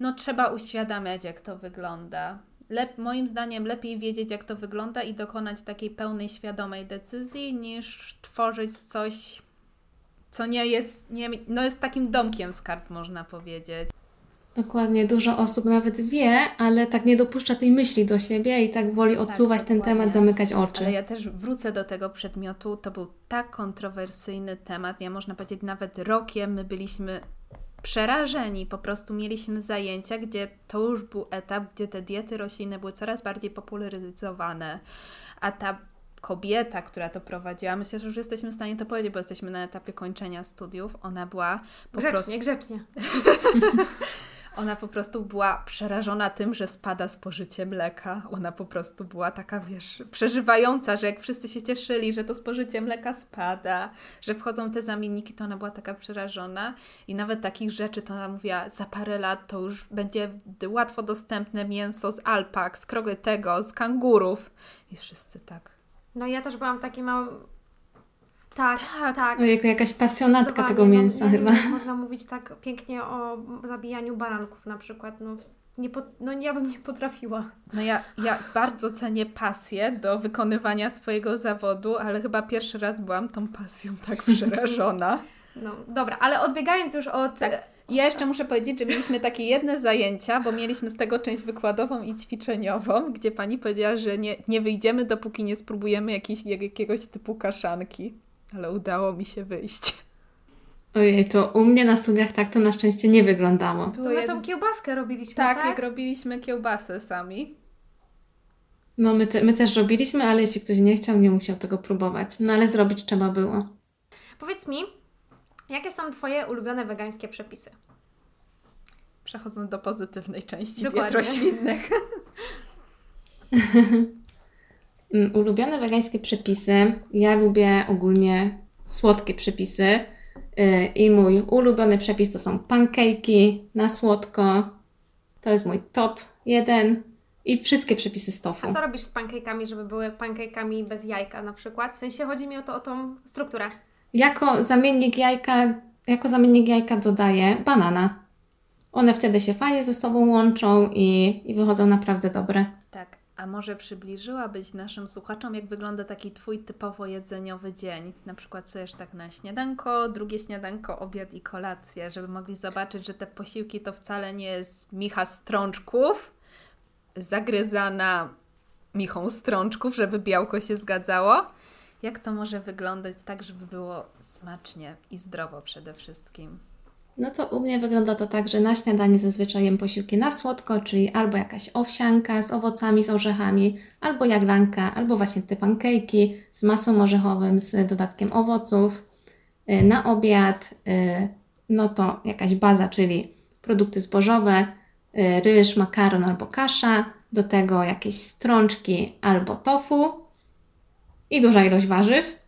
[0.00, 2.38] no, trzeba uświadamiać, jak to wygląda.
[2.70, 8.18] Lep, moim zdaniem lepiej wiedzieć, jak to wygląda i dokonać takiej pełnej, świadomej decyzji, niż
[8.22, 9.42] tworzyć coś,
[10.30, 13.88] co nie jest, nie, no jest takim domkiem z kart, można powiedzieć.
[14.54, 18.94] Dokładnie, dużo osób nawet wie, ale tak nie dopuszcza tej myśli do siebie i tak
[18.94, 20.00] woli odsuwać ten dokładnie.
[20.00, 20.84] temat, zamykać oczy.
[20.84, 22.76] Ale ja też wrócę do tego przedmiotu.
[22.76, 25.00] To był tak kontrowersyjny temat.
[25.00, 27.20] Ja można powiedzieć, nawet rokiem my byliśmy
[27.82, 28.66] przerażeni.
[28.66, 33.22] Po prostu mieliśmy zajęcia, gdzie to już był etap, gdzie te diety roślinne były coraz
[33.22, 34.80] bardziej popularyzowane.
[35.40, 35.78] A ta
[36.20, 39.64] kobieta, która to prowadziła, myślę, że już jesteśmy w stanie to powiedzieć, bo jesteśmy na
[39.64, 40.96] etapie kończenia studiów.
[41.02, 41.60] Ona była
[41.92, 42.84] po prostu Grzecznie, grzecznie.
[44.60, 48.22] ona po prostu była przerażona tym, że spada spożycie mleka.
[48.30, 52.80] Ona po prostu była taka, wiesz, przeżywająca, że jak wszyscy się cieszyli, że to spożycie
[52.80, 56.74] mleka spada, że wchodzą te zamienniki, to ona była taka przerażona.
[57.08, 60.30] I nawet takich rzeczy to ona mówiła, za parę lat to już będzie
[60.66, 64.50] łatwo dostępne mięso z alpak, z krogetego, z kangurów.
[64.92, 65.70] I wszyscy tak.
[66.14, 67.28] No ja też byłam taki mały...
[68.60, 69.16] Tak, tak.
[69.16, 69.40] tak.
[69.40, 71.50] Ojejku, jakaś pasjonatka tego mięsa no, nie chyba.
[71.70, 75.20] Można mówić tak pięknie o zabijaniu baranków na przykład.
[75.20, 75.36] No,
[75.78, 77.44] nie po, no ja bym nie potrafiła.
[77.72, 83.28] No ja, ja bardzo cenię pasję do wykonywania swojego zawodu, ale chyba pierwszy raz byłam
[83.28, 85.22] tą pasją tak przerażona.
[85.56, 87.38] No dobra, ale odbiegając już od...
[87.38, 87.68] Tak.
[87.88, 92.02] Ja jeszcze muszę powiedzieć, że mieliśmy takie jedne zajęcia, bo mieliśmy z tego część wykładową
[92.02, 97.06] i ćwiczeniową, gdzie pani powiedziała, że nie, nie wyjdziemy, dopóki nie spróbujemy jakiś, jak, jakiegoś
[97.06, 98.14] typu kaszanki.
[98.54, 99.94] Ale udało mi się wyjść.
[100.94, 103.86] Ojej, to u mnie na studiach tak to na szczęście nie wyglądało.
[103.86, 105.66] To my tą kiełbaskę robiliśmy, tak, tak?
[105.66, 107.56] jak robiliśmy kiełbasę sami.
[108.98, 112.40] No my, te, my też robiliśmy, ale jeśli ktoś nie chciał, nie musiał tego próbować.
[112.40, 113.68] No ale zrobić trzeba było.
[114.38, 114.78] Powiedz mi,
[115.68, 117.70] jakie są Twoje ulubione wegańskie przepisy?
[119.24, 121.18] Przechodząc do pozytywnej części diet Dokładnie.
[121.18, 121.90] roślinnych.
[125.34, 126.92] Ulubione wegańskie przepisy.
[127.12, 130.00] Ja lubię ogólnie słodkie przepisy.
[130.60, 134.68] Y, I mój ulubiony przepis to są pancake'i na słodko.
[135.40, 137.02] To jest mój top jeden.
[137.44, 138.66] I wszystkie przepisy z tofu.
[138.68, 141.92] A co robisz z pancake'ami, żeby były pancake'ami bez jajka na przykład?
[141.92, 143.68] W sensie chodzi mi o, to, o tą strukturę.
[144.14, 145.74] Jako zamiennik jajka,
[146.06, 148.14] jako zamiennik jajka dodaję banana.
[148.92, 152.66] One wtedy się fajnie ze sobą łączą i, i wychodzą naprawdę dobre.
[153.40, 158.12] A może przybliżyłabyś naszym słuchaczom, jak wygląda taki Twój typowo jedzeniowy dzień?
[158.26, 163.06] Na przykład co jesz tak na śniadanko, drugie śniadanko, obiad i kolację, żeby mogli zobaczyć,
[163.06, 166.34] że te posiłki to wcale nie jest micha strączków,
[167.16, 168.34] zagryzana
[168.94, 171.46] michą strączków, żeby białko się zgadzało.
[172.02, 176.58] Jak to może wyglądać tak, żeby było smacznie i zdrowo przede wszystkim?
[177.18, 180.80] No to u mnie wygląda to tak, że na śniadanie zazwyczaj jem posiłki na słodko,
[180.80, 186.62] czyli albo jakaś owsianka z owocami, z orzechami, albo jaglanka, albo właśnie te pancake'i z
[186.62, 189.04] masłem orzechowym, z dodatkiem owoców.
[189.70, 191.28] Y, Na obiad, y,
[191.68, 194.66] no to jakaś baza, czyli produkty zbożowe,
[195.18, 200.12] y, ryż, makaron albo kasza, do tego jakieś strączki albo tofu
[201.30, 202.39] i duża ilość warzyw.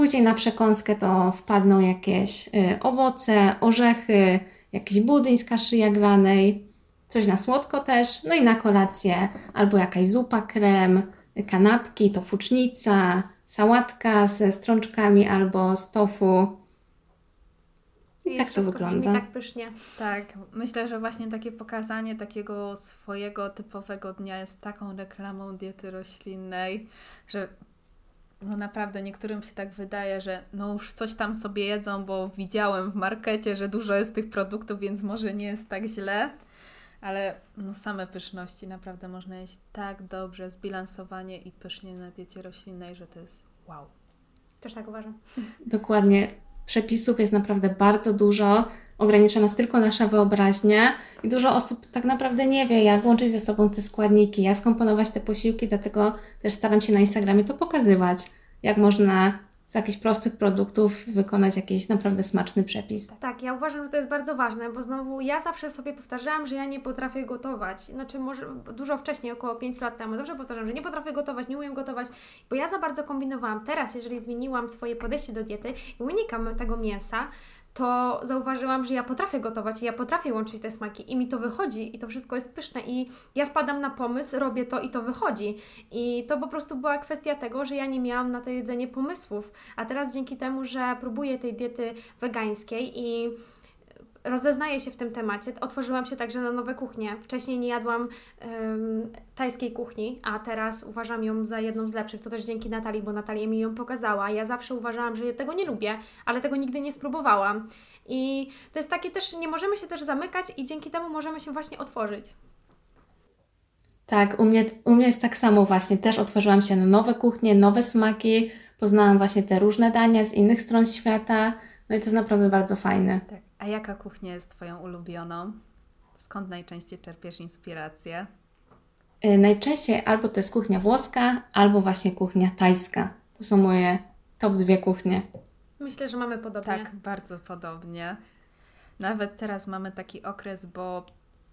[0.00, 4.40] Później na przekąskę to wpadną jakieś y, owoce, orzechy,
[4.72, 6.66] jakiś budyń z kaszy jaglanej,
[7.08, 11.02] coś na słodko też, no i na kolację albo jakaś zupa krem,
[11.46, 16.56] kanapki, tofucznica, sałatka ze strączkami albo z tofu.
[18.24, 19.12] I, tak to wygląda.
[19.12, 19.72] tak pysznie.
[19.98, 26.88] Tak, myślę, że właśnie takie pokazanie takiego swojego typowego dnia jest taką reklamą diety roślinnej,
[27.28, 27.48] że
[28.42, 32.90] no naprawdę niektórym się tak wydaje, że no już coś tam sobie jedzą, bo widziałem
[32.90, 36.30] w markecie, że dużo jest tych produktów, więc może nie jest tak źle.
[37.00, 42.94] Ale no same pyszności naprawdę można jeść tak dobrze, zbilansowanie i pysznie na diecie roślinnej,
[42.94, 43.86] że to jest wow.
[44.60, 45.18] Też tak uważam.
[45.66, 46.28] Dokładnie.
[46.66, 48.68] Przepisów jest naprawdę bardzo dużo.
[49.00, 53.40] Ogranicza nas tylko nasza wyobraźnia i dużo osób tak naprawdę nie wie, jak łączyć ze
[53.40, 58.30] sobą te składniki, jak skomponować te posiłki, dlatego też staram się na Instagramie to pokazywać,
[58.62, 63.12] jak można z jakichś prostych produktów wykonać jakiś naprawdę smaczny przepis.
[63.20, 66.54] Tak, ja uważam, że to jest bardzo ważne, bo znowu ja zawsze sobie powtarzałam, że
[66.54, 67.80] ja nie potrafię gotować.
[67.80, 71.58] Znaczy, może dużo wcześniej, około 5 lat temu, dobrze powtarzam, że nie potrafię gotować, nie
[71.58, 72.06] umiem gotować,
[72.50, 73.64] bo ja za bardzo kombinowałam.
[73.64, 77.28] Teraz, jeżeli zmieniłam swoje podejście do diety i unikam tego mięsa,
[77.74, 81.38] to zauważyłam, że ja potrafię gotować i ja potrafię łączyć te smaki i mi to
[81.38, 85.02] wychodzi i to wszystko jest pyszne i ja wpadam na pomysł, robię to i to
[85.02, 85.56] wychodzi.
[85.90, 89.52] I to po prostu była kwestia tego, że ja nie miałam na to jedzenie pomysłów,
[89.76, 93.30] a teraz dzięki temu, że próbuję tej diety wegańskiej i
[94.24, 95.52] rozeznaję się w tym temacie.
[95.60, 97.16] Otworzyłam się także na nowe kuchnie.
[97.22, 98.08] Wcześniej nie jadłam
[99.34, 102.20] tajskiej kuchni, a teraz uważam ją za jedną z lepszych.
[102.20, 104.30] To też dzięki Natalii, bo Natalia mi ją pokazała.
[104.30, 107.68] Ja zawsze uważałam, że tego nie lubię, ale tego nigdy nie spróbowałam.
[108.06, 111.52] I to jest takie też, nie możemy się też zamykać i dzięki temu możemy się
[111.52, 112.34] właśnie otworzyć.
[114.06, 115.98] Tak, u mnie, u mnie jest tak samo właśnie.
[115.98, 120.62] Też otworzyłam się na nowe kuchnie, nowe smaki, poznałam właśnie te różne dania z innych
[120.62, 121.52] stron świata.
[121.88, 123.20] No i to jest naprawdę bardzo fajne.
[123.28, 123.49] Tak.
[123.60, 125.52] A jaka kuchnia jest Twoją ulubioną?
[126.16, 128.26] Skąd najczęściej czerpiesz inspirację?
[129.24, 133.14] Y, Najczęściej albo to jest kuchnia włoska, albo właśnie kuchnia tajska.
[133.38, 133.98] To są moje
[134.38, 135.22] top dwie kuchnie.
[135.80, 136.72] Myślę, że mamy podobnie.
[136.72, 138.16] Tak, bardzo podobnie.
[138.98, 141.06] Nawet teraz mamy taki okres, bo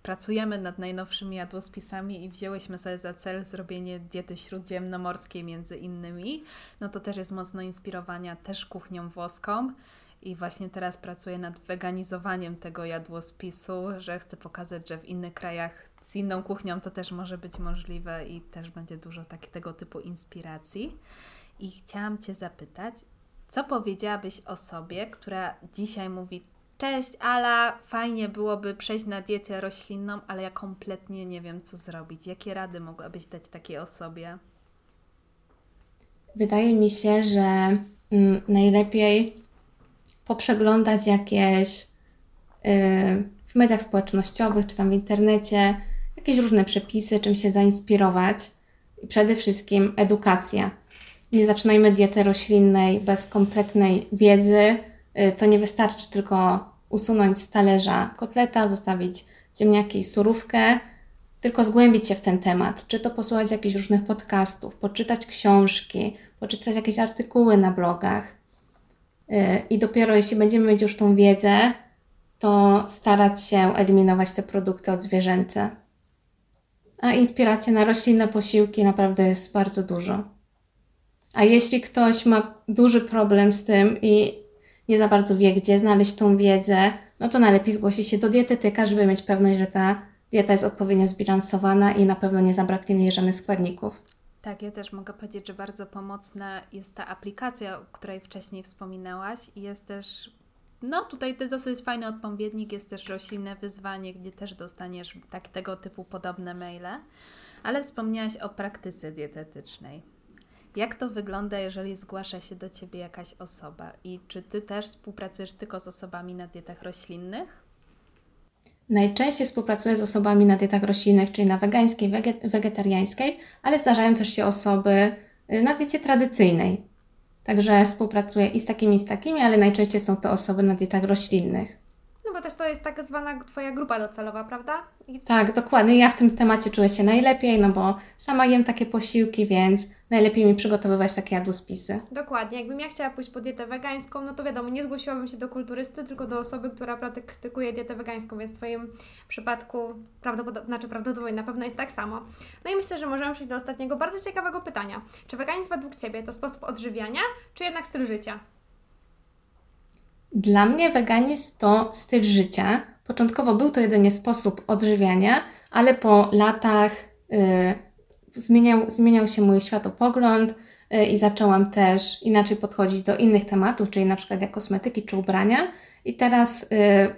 [0.03, 6.43] pracujemy nad najnowszymi jadłospisami i wzięłyśmy sobie za cel zrobienie diety śródziemnomorskiej między innymi.
[6.79, 9.73] No to też jest mocno inspirowania też kuchnią włoską.
[10.21, 15.89] I właśnie teraz pracuję nad weganizowaniem tego jadłospisu, że chcę pokazać, że w innych krajach
[16.03, 19.99] z inną kuchnią to też może być możliwe i też będzie dużo taki, tego typu
[19.99, 20.97] inspiracji.
[21.59, 22.95] I chciałam Cię zapytać,
[23.49, 26.43] co powiedziałabyś osobie, która dzisiaj mówi:
[26.77, 32.27] Cześć, Ala, fajnie byłoby przejść na dietę roślinną, ale ja kompletnie nie wiem, co zrobić.
[32.27, 34.37] Jakie rady mogłabyś dać takiej osobie?
[36.35, 37.77] Wydaje mi się, że
[38.11, 39.46] mm, najlepiej
[40.27, 41.87] poprzeglądać jakieś y,
[43.45, 45.75] w mediach społecznościowych czy tam w internecie
[46.17, 48.51] jakieś różne przepisy, czym się zainspirować
[49.03, 50.71] i przede wszystkim edukacja.
[51.31, 54.77] Nie zaczynajmy diety roślinnej bez kompletnej wiedzy.
[55.19, 59.25] Y, To nie wystarczy tylko usunąć z talerza kotleta, zostawić
[59.59, 60.79] ziemniaki i surówkę,
[61.41, 66.75] tylko zgłębić się w ten temat, czy to posłuchać jakichś różnych podcastów, poczytać książki, poczytać
[66.75, 68.36] jakieś artykuły na blogach.
[69.29, 69.37] Yy,
[69.69, 71.73] I dopiero jeśli będziemy mieć już tą wiedzę,
[72.39, 75.69] to starać się eliminować te produkty odzwierzęce.
[77.01, 80.23] A inspiracji na roślinne posiłki naprawdę jest bardzo dużo.
[81.35, 84.33] A jeśli ktoś ma duży problem z tym i
[84.89, 88.85] nie za bardzo wie, gdzie znaleźć tą wiedzę, no to najlepiej zgłosić się do dietetyka,
[88.85, 90.01] żeby mieć pewność, że ta
[90.31, 94.01] dieta jest odpowiednio zbilansowana i na pewno nie zabraknie w niej żadnych składników.
[94.47, 99.39] Tak, ja też mogę powiedzieć, że bardzo pomocna jest ta aplikacja, o której wcześniej wspominałaś
[99.55, 100.31] jest też,
[100.81, 106.03] no tutaj dosyć fajny odpowiednik, jest też roślinne wyzwanie, gdzie też dostaniesz tak, tego typu
[106.03, 106.99] podobne maile,
[107.63, 110.01] ale wspomniałaś o praktyce dietetycznej.
[110.75, 115.51] Jak to wygląda, jeżeli zgłasza się do Ciebie jakaś osoba i czy Ty też współpracujesz
[115.51, 117.66] tylko z osobami na dietach roślinnych?
[118.89, 122.11] Najczęściej współpracuję z osobami na dietach roślinnych, czyli na wegańskiej,
[122.43, 125.15] wegetariańskiej, ale zdarzają też się osoby
[125.53, 126.81] y, na diecie tradycyjnej.
[127.43, 131.03] Także współpracuję i z takimi, i z takimi, ale najczęściej są to osoby na dietach
[131.03, 131.86] roślinnych.
[132.37, 134.83] Bo też to jest tak zwana Twoja grupa docelowa, prawda?
[135.07, 135.19] I...
[135.19, 135.97] Tak, dokładnie.
[135.97, 140.45] Ja w tym temacie czuję się najlepiej, no bo sama jem takie posiłki, więc najlepiej
[140.45, 141.99] mi przygotowywać takie jadłospisy.
[142.11, 142.59] Dokładnie.
[142.59, 146.03] Jakbym ja chciała pójść po dietę wegańską, no to wiadomo, nie zgłosiłabym się do kulturysty,
[146.03, 148.91] tylko do osoby, która praktykuje dietę wegańską, więc w Twoim
[149.27, 149.87] przypadku
[150.21, 152.21] prawdopodobnie, znaczy prawdopodobnie na pewno jest tak samo.
[152.65, 155.01] No i myślę, że możemy przejść do ostatniego bardzo ciekawego pytania.
[155.27, 157.21] Czy weganizm według Ciebie to sposób odżywiania,
[157.53, 158.39] czy jednak styl życia?
[160.31, 162.81] Dla mnie weganizm to styl życia.
[163.07, 166.91] Początkowo był to jedynie sposób odżywiania, ale po latach
[167.33, 167.75] y,
[168.35, 170.53] zmieniał, zmieniał się mój światopogląd
[170.93, 175.17] y, i zaczęłam też inaczej podchodzić do innych tematów, czyli na przykład jak kosmetyki czy
[175.17, 175.71] ubrania.
[176.05, 176.67] I teraz y,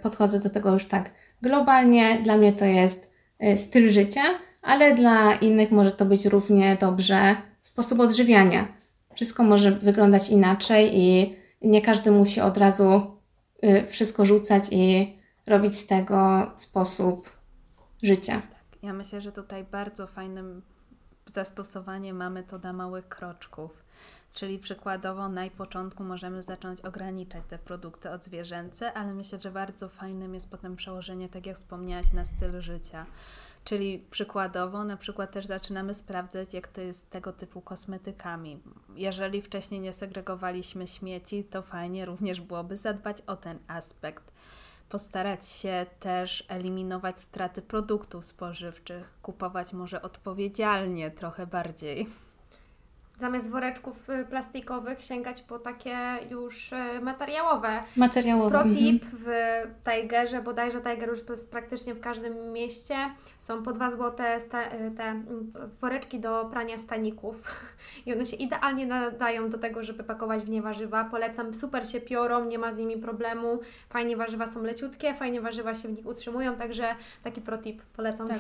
[0.02, 2.20] podchodzę do tego już tak globalnie.
[2.24, 3.12] Dla mnie to jest
[3.56, 4.22] styl życia,
[4.62, 8.68] ale dla innych może to być równie dobrze sposób odżywiania.
[9.16, 13.18] Wszystko może wyglądać inaczej i nie każdy musi od razu
[13.64, 15.16] y, wszystko rzucać i
[15.48, 17.30] robić z tego sposób
[18.04, 18.34] życia.
[18.34, 20.62] Tak, ja myślę, że tutaj bardzo fajnym
[21.34, 23.84] zastosowaniem mamy to na małych kroczków.
[24.34, 30.34] Czyli przykładowo na początku możemy zacząć ograniczać te produkty odzwierzęce, ale myślę, że bardzo fajnym
[30.34, 33.06] jest potem przełożenie, tak jak wspomniałaś, na styl życia.
[33.64, 38.60] Czyli przykładowo na przykład też zaczynamy sprawdzać, jak to jest z tego typu kosmetykami.
[38.96, 44.32] Jeżeli wcześniej nie segregowaliśmy śmieci, to fajnie również byłoby zadbać o ten aspekt.
[44.90, 52.08] Postarać się też eliminować straty produktów spożywczych, kupować może odpowiedzialnie trochę bardziej
[53.20, 55.98] zamiast woreczków y, plastikowych sięgać po takie
[56.30, 57.84] już y, materiałowe.
[57.96, 58.50] Materiałowe.
[58.50, 59.24] Protip mhm.
[59.24, 59.28] w
[59.84, 62.96] Tigerze, bodajże Tiger już jest praktycznie w każdym mieście.
[63.40, 65.52] Są po 2 złote y, te mm,
[65.82, 67.44] woreczki do prania staników
[68.06, 71.06] i one się idealnie nadają do tego, żeby pakować w nie warzywa.
[71.06, 73.60] Polecam, super się piorą, nie ma z nimi problemu.
[73.90, 78.28] Fajnie warzywa są leciutkie, fajnie warzywa się w nich utrzymują, także taki protip polecam.
[78.28, 78.40] Tak.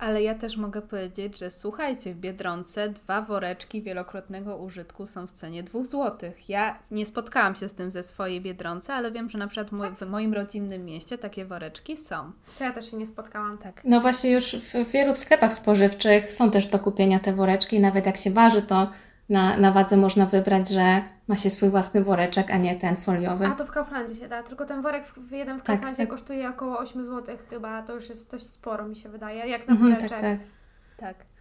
[0.00, 5.32] Ale ja też mogę powiedzieć, że słuchajcie, w Biedronce dwa woreczki wielokrotnego użytku są w
[5.32, 6.30] cenie 2 zł.
[6.48, 9.70] Ja nie spotkałam się z tym ze swojej Biedronce, ale wiem, że na przykład
[10.00, 12.32] w moim rodzinnym mieście takie woreczki są.
[12.58, 13.58] To ja też się nie spotkałam.
[13.58, 13.80] Tak.
[13.84, 17.80] No właśnie już w wielu sklepach spożywczych są też do kupienia te woreczki.
[17.80, 18.90] Nawet jak się waży, to
[19.28, 23.46] na, na wadze można wybrać, że ma się swój własny woreczek, a nie ten foliowy.
[23.46, 26.10] A to w Kauflandzie się da, tylko ten worek w, jeden w tak, Kauflandzie tak.
[26.10, 29.72] kosztuje około 8 zł chyba, to już jest dość sporo mi się wydaje, jak na
[29.74, 30.10] mhm, woreczek.
[30.10, 30.38] Tak, tak.
[30.96, 31.32] tak.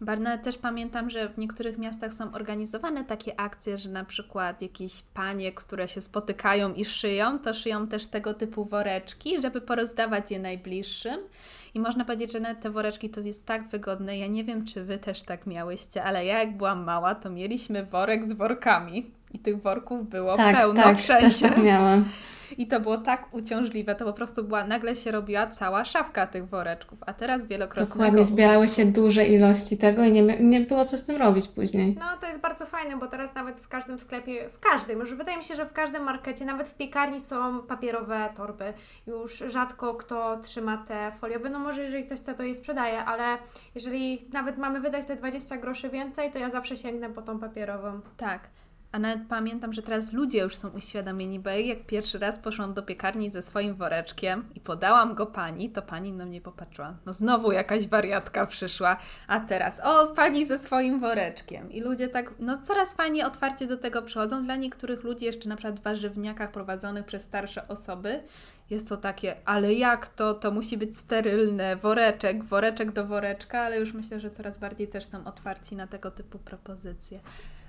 [0.00, 5.02] Barna, też pamiętam, że w niektórych miastach są organizowane takie akcje, że na przykład jakieś
[5.14, 10.38] panie, które się spotykają i szyją, to szyją też tego typu woreczki, żeby porozdawać je
[10.38, 11.20] najbliższym.
[11.74, 14.18] I można powiedzieć, że te woreczki to jest tak wygodne.
[14.18, 17.84] Ja nie wiem, czy Wy też tak miałyście, ale ja jak byłam mała, to mieliśmy
[17.84, 19.19] worek z workami.
[19.32, 21.26] I tych worków było tak, pełno tak, wszędzie.
[21.26, 22.04] Też tak miałam.
[22.58, 26.48] I to było tak uciążliwe, to po prostu była, nagle się robiła cała szafka tych
[26.48, 27.94] woreczków, a teraz wielokrotnie.
[27.94, 31.96] Dokładnie, zbierały się duże ilości tego i nie, nie było co z tym robić później.
[32.00, 35.38] No to jest bardzo fajne, bo teraz nawet w każdym sklepie, w każdym, już wydaje
[35.38, 38.72] mi się, że w każdym markecie, nawet w piekarni są papierowe torby.
[39.06, 43.38] Już rzadko kto trzyma te foliowe, no może jeżeli ktoś chce, to je sprzedaje, ale
[43.74, 48.00] jeżeli nawet mamy wydać te 20 groszy więcej, to ja zawsze sięgnę po tą papierową.
[48.16, 48.40] Tak.
[48.92, 52.82] A nawet pamiętam, że teraz ludzie już są uświadomieni, bo jak pierwszy raz poszłam do
[52.82, 56.94] piekarni ze swoim woreczkiem i podałam go pani, to pani na mnie popatrzyła.
[57.06, 61.72] No znowu jakaś wariatka przyszła, a teraz o, pani ze swoim woreczkiem.
[61.72, 64.44] I ludzie tak, no coraz fajniej otwarcie do tego przychodzą.
[64.44, 68.22] Dla niektórych ludzi jeszcze na przykład w warzywniakach prowadzonych przez starsze osoby
[68.70, 73.78] jest to takie, ale jak to, to musi być sterylne, woreczek, woreczek do woreczka, ale
[73.78, 77.20] już myślę, że coraz bardziej też są otwarci na tego typu propozycje.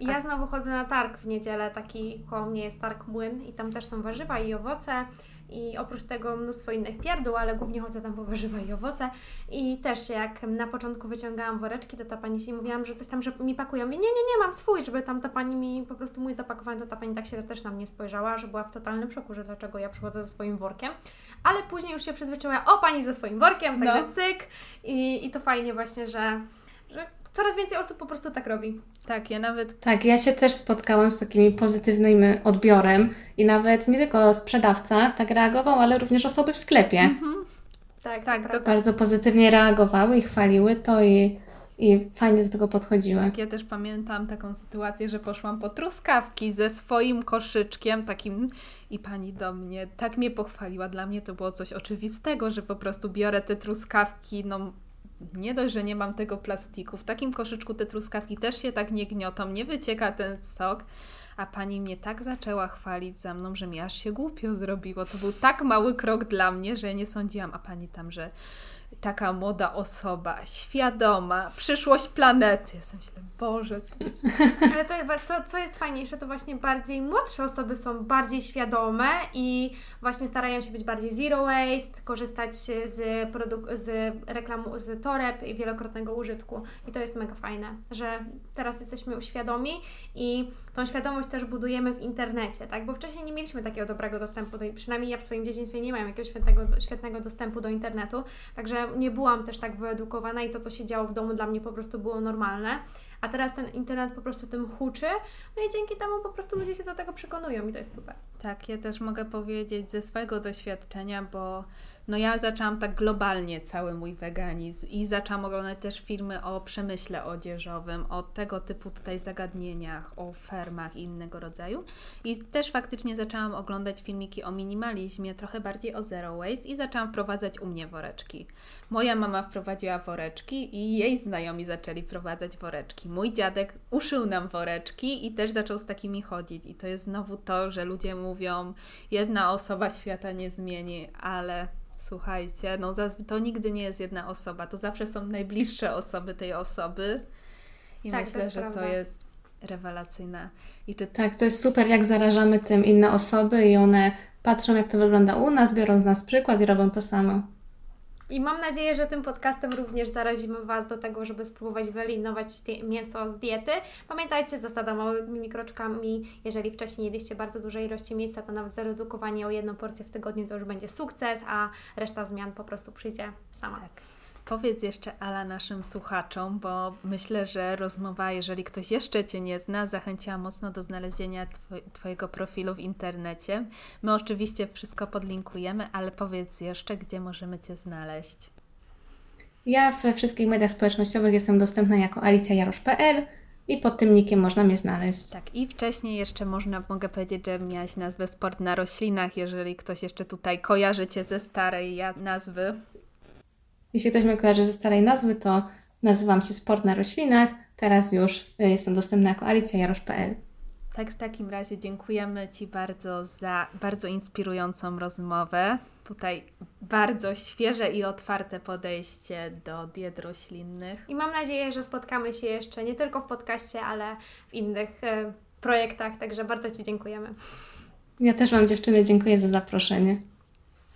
[0.01, 3.71] Ja znowu chodzę na targ w niedzielę, taki koło mnie jest targ Młyn i tam
[3.71, 5.05] też są warzywa i owoce
[5.49, 9.09] i oprócz tego mnóstwo innych pierdół, ale głównie chodzę tam po warzywa i owoce
[9.51, 13.21] i też jak na początku wyciągałam woreczki, to ta pani się mówiłam, że coś tam,
[13.21, 13.85] że mi pakują.
[13.85, 16.79] Mówię, nie, nie, nie, mam swój, żeby tam ta pani mi po prostu mój zapakowany,
[16.81, 19.43] to ta pani tak się też na mnie spojrzała, że była w totalnym szoku, że
[19.43, 20.91] dlaczego ja przychodzę ze swoim workiem,
[21.43, 24.11] ale później już się przyzwyczaiła, o pani ze swoim workiem, także No.
[24.13, 24.47] cyk
[24.83, 26.41] i, i to fajnie właśnie, że,
[26.89, 28.81] że coraz więcej osób po prostu tak robi.
[29.05, 33.97] Tak, ja nawet Tak, ja się też spotkałam z takim pozytywnym odbiorem i nawet nie
[33.97, 37.09] tylko sprzedawca tak reagował, ale również osoby w sklepie.
[38.03, 38.65] Tak, Tak, to prawda.
[38.65, 41.39] Bardzo pozytywnie reagowały i chwaliły to i,
[41.77, 43.21] i fajnie do tego podchodziły.
[43.21, 48.49] Tak, ja też pamiętam taką sytuację, że poszłam po truskawki ze swoim koszyczkiem takim
[48.89, 50.89] i pani do mnie tak mnie pochwaliła.
[50.89, 54.73] Dla mnie to było coś oczywistego, że po prostu biorę te truskawki, no
[55.33, 56.97] nie dość, że nie mam tego plastiku.
[56.97, 60.83] W takim koszyczku te truskawki też się tak nie gniotą, nie wycieka ten sok.
[61.37, 65.05] A pani mnie tak zaczęła chwalić za mną, że mi aż się głupio zrobiło.
[65.05, 68.29] To był tak mały krok dla mnie, że nie sądziłam, a pani tam, że
[69.01, 72.71] taka młoda osoba, świadoma, przyszłość planety.
[72.75, 73.81] Ja sobie myślę, Boże,
[74.73, 79.75] Ale to, co, co jest fajniejsze, to właśnie bardziej młodsze osoby są bardziej świadome i
[80.01, 85.55] właśnie starają się być bardziej zero waste, korzystać z, produk- z reklamu, z toreb i
[85.55, 86.63] wielokrotnego użytku.
[86.87, 88.25] I to jest mega fajne, że
[88.55, 89.71] teraz jesteśmy uświadomi
[90.15, 92.85] i tą świadomość też budujemy w internecie, tak?
[92.85, 96.07] Bo wcześniej nie mieliśmy takiego dobrego dostępu, do, przynajmniej ja w swoim dzieciństwie nie miałam
[96.07, 98.23] jakiegoś świetnego, świetnego dostępu do internetu,
[98.55, 101.61] także nie byłam też tak wyedukowana i to, co się działo w domu dla mnie
[101.61, 102.79] po prostu było normalne.
[103.21, 105.05] A teraz ten internet po prostu tym huczy,
[105.57, 108.15] no i dzięki temu po prostu ludzie się do tego przekonują i to jest super.
[108.41, 111.63] Tak, ja też mogę powiedzieć ze swojego doświadczenia, bo
[112.07, 117.23] no ja zaczęłam tak globalnie cały mój weganizm i zaczęłam oglądać też filmy o przemyśle
[117.23, 121.83] odzieżowym, o tego typu tutaj zagadnieniach, o fermach i innego rodzaju.
[122.23, 127.09] I też faktycznie zaczęłam oglądać filmiki o minimalizmie, trochę bardziej o zero waste i zaczęłam
[127.09, 128.47] wprowadzać u mnie woreczki.
[128.89, 133.09] Moja mama wprowadziła woreczki i jej znajomi zaczęli wprowadzać woreczki.
[133.09, 136.65] Mój dziadek uszył nam woreczki i też zaczął z takimi chodzić.
[136.65, 138.73] I to jest znowu to, że ludzie mówią,
[139.11, 141.67] jedna osoba świata nie zmieni, ale
[142.07, 142.93] słuchajcie, no
[143.27, 147.25] to nigdy nie jest jedna osoba, to zawsze są najbliższe osoby tej osoby.
[148.03, 148.81] I Tak, to myślę, jest że prawda.
[148.81, 149.25] to jest
[149.61, 150.49] rewelacyjne.
[150.87, 154.11] I czy Tak, to jest super, jak zarażamy tym inne osoby i one
[154.43, 157.41] patrzą, jak to wygląda u nas, biorą z nas przykład i robią to samo.
[158.31, 162.47] I mam nadzieję, że tym podcastem również zarazimy Was do tego, żeby spróbować wyeliminować
[162.83, 163.71] mięso z diety.
[164.07, 166.27] Pamiętajcie, zasada małymi kroczkami.
[166.45, 170.47] Jeżeli wcześniej jedliście bardzo duże ilości mięsa, to nawet zaredukowanie o jedną porcję w tygodniu
[170.47, 173.79] to już będzie sukces, a reszta zmian po prostu przyjdzie sama.
[173.79, 174.20] Tak.
[174.45, 179.85] Powiedz jeszcze, Ala, naszym słuchaczom, bo myślę, że rozmowa, jeżeli ktoś jeszcze Cię nie zna,
[179.85, 183.65] zachęciła mocno do znalezienia twoj, Twojego profilu w internecie.
[184.01, 188.37] My oczywiście wszystko podlinkujemy, ale powiedz jeszcze, gdzie możemy Cię znaleźć.
[189.65, 193.25] Ja we wszystkich mediach społecznościowych jestem dostępna jako alicjajarosz.pl
[193.67, 195.29] i pod tym nickiem można mnie znaleźć.
[195.29, 200.03] Tak, i wcześniej jeszcze można, mogę powiedzieć, że miałaś nazwę Sport na roślinach, jeżeli ktoś
[200.03, 202.75] jeszcze tutaj kojarzy Cię ze starej nazwy.
[203.93, 205.67] Jeśli ktoś mnie kojarzy ze starej nazwy, to
[206.03, 207.49] nazywam się Sport na roślinach.
[207.75, 210.35] Teraz już y, jestem dostępna jako alicjajarosz.pl.
[210.95, 215.77] Tak, w takim razie dziękujemy Ci bardzo za bardzo inspirującą rozmowę.
[216.07, 216.43] Tutaj
[216.81, 221.05] bardzo świeże i otwarte podejście do diet roślinnych.
[221.09, 224.15] I mam nadzieję, że spotkamy się jeszcze nie tylko w podcaście, ale
[224.49, 227.33] w innych e, projektach, także bardzo Ci dziękujemy.
[228.19, 230.21] Ja też Wam dziewczyny dziękuję za zaproszenie.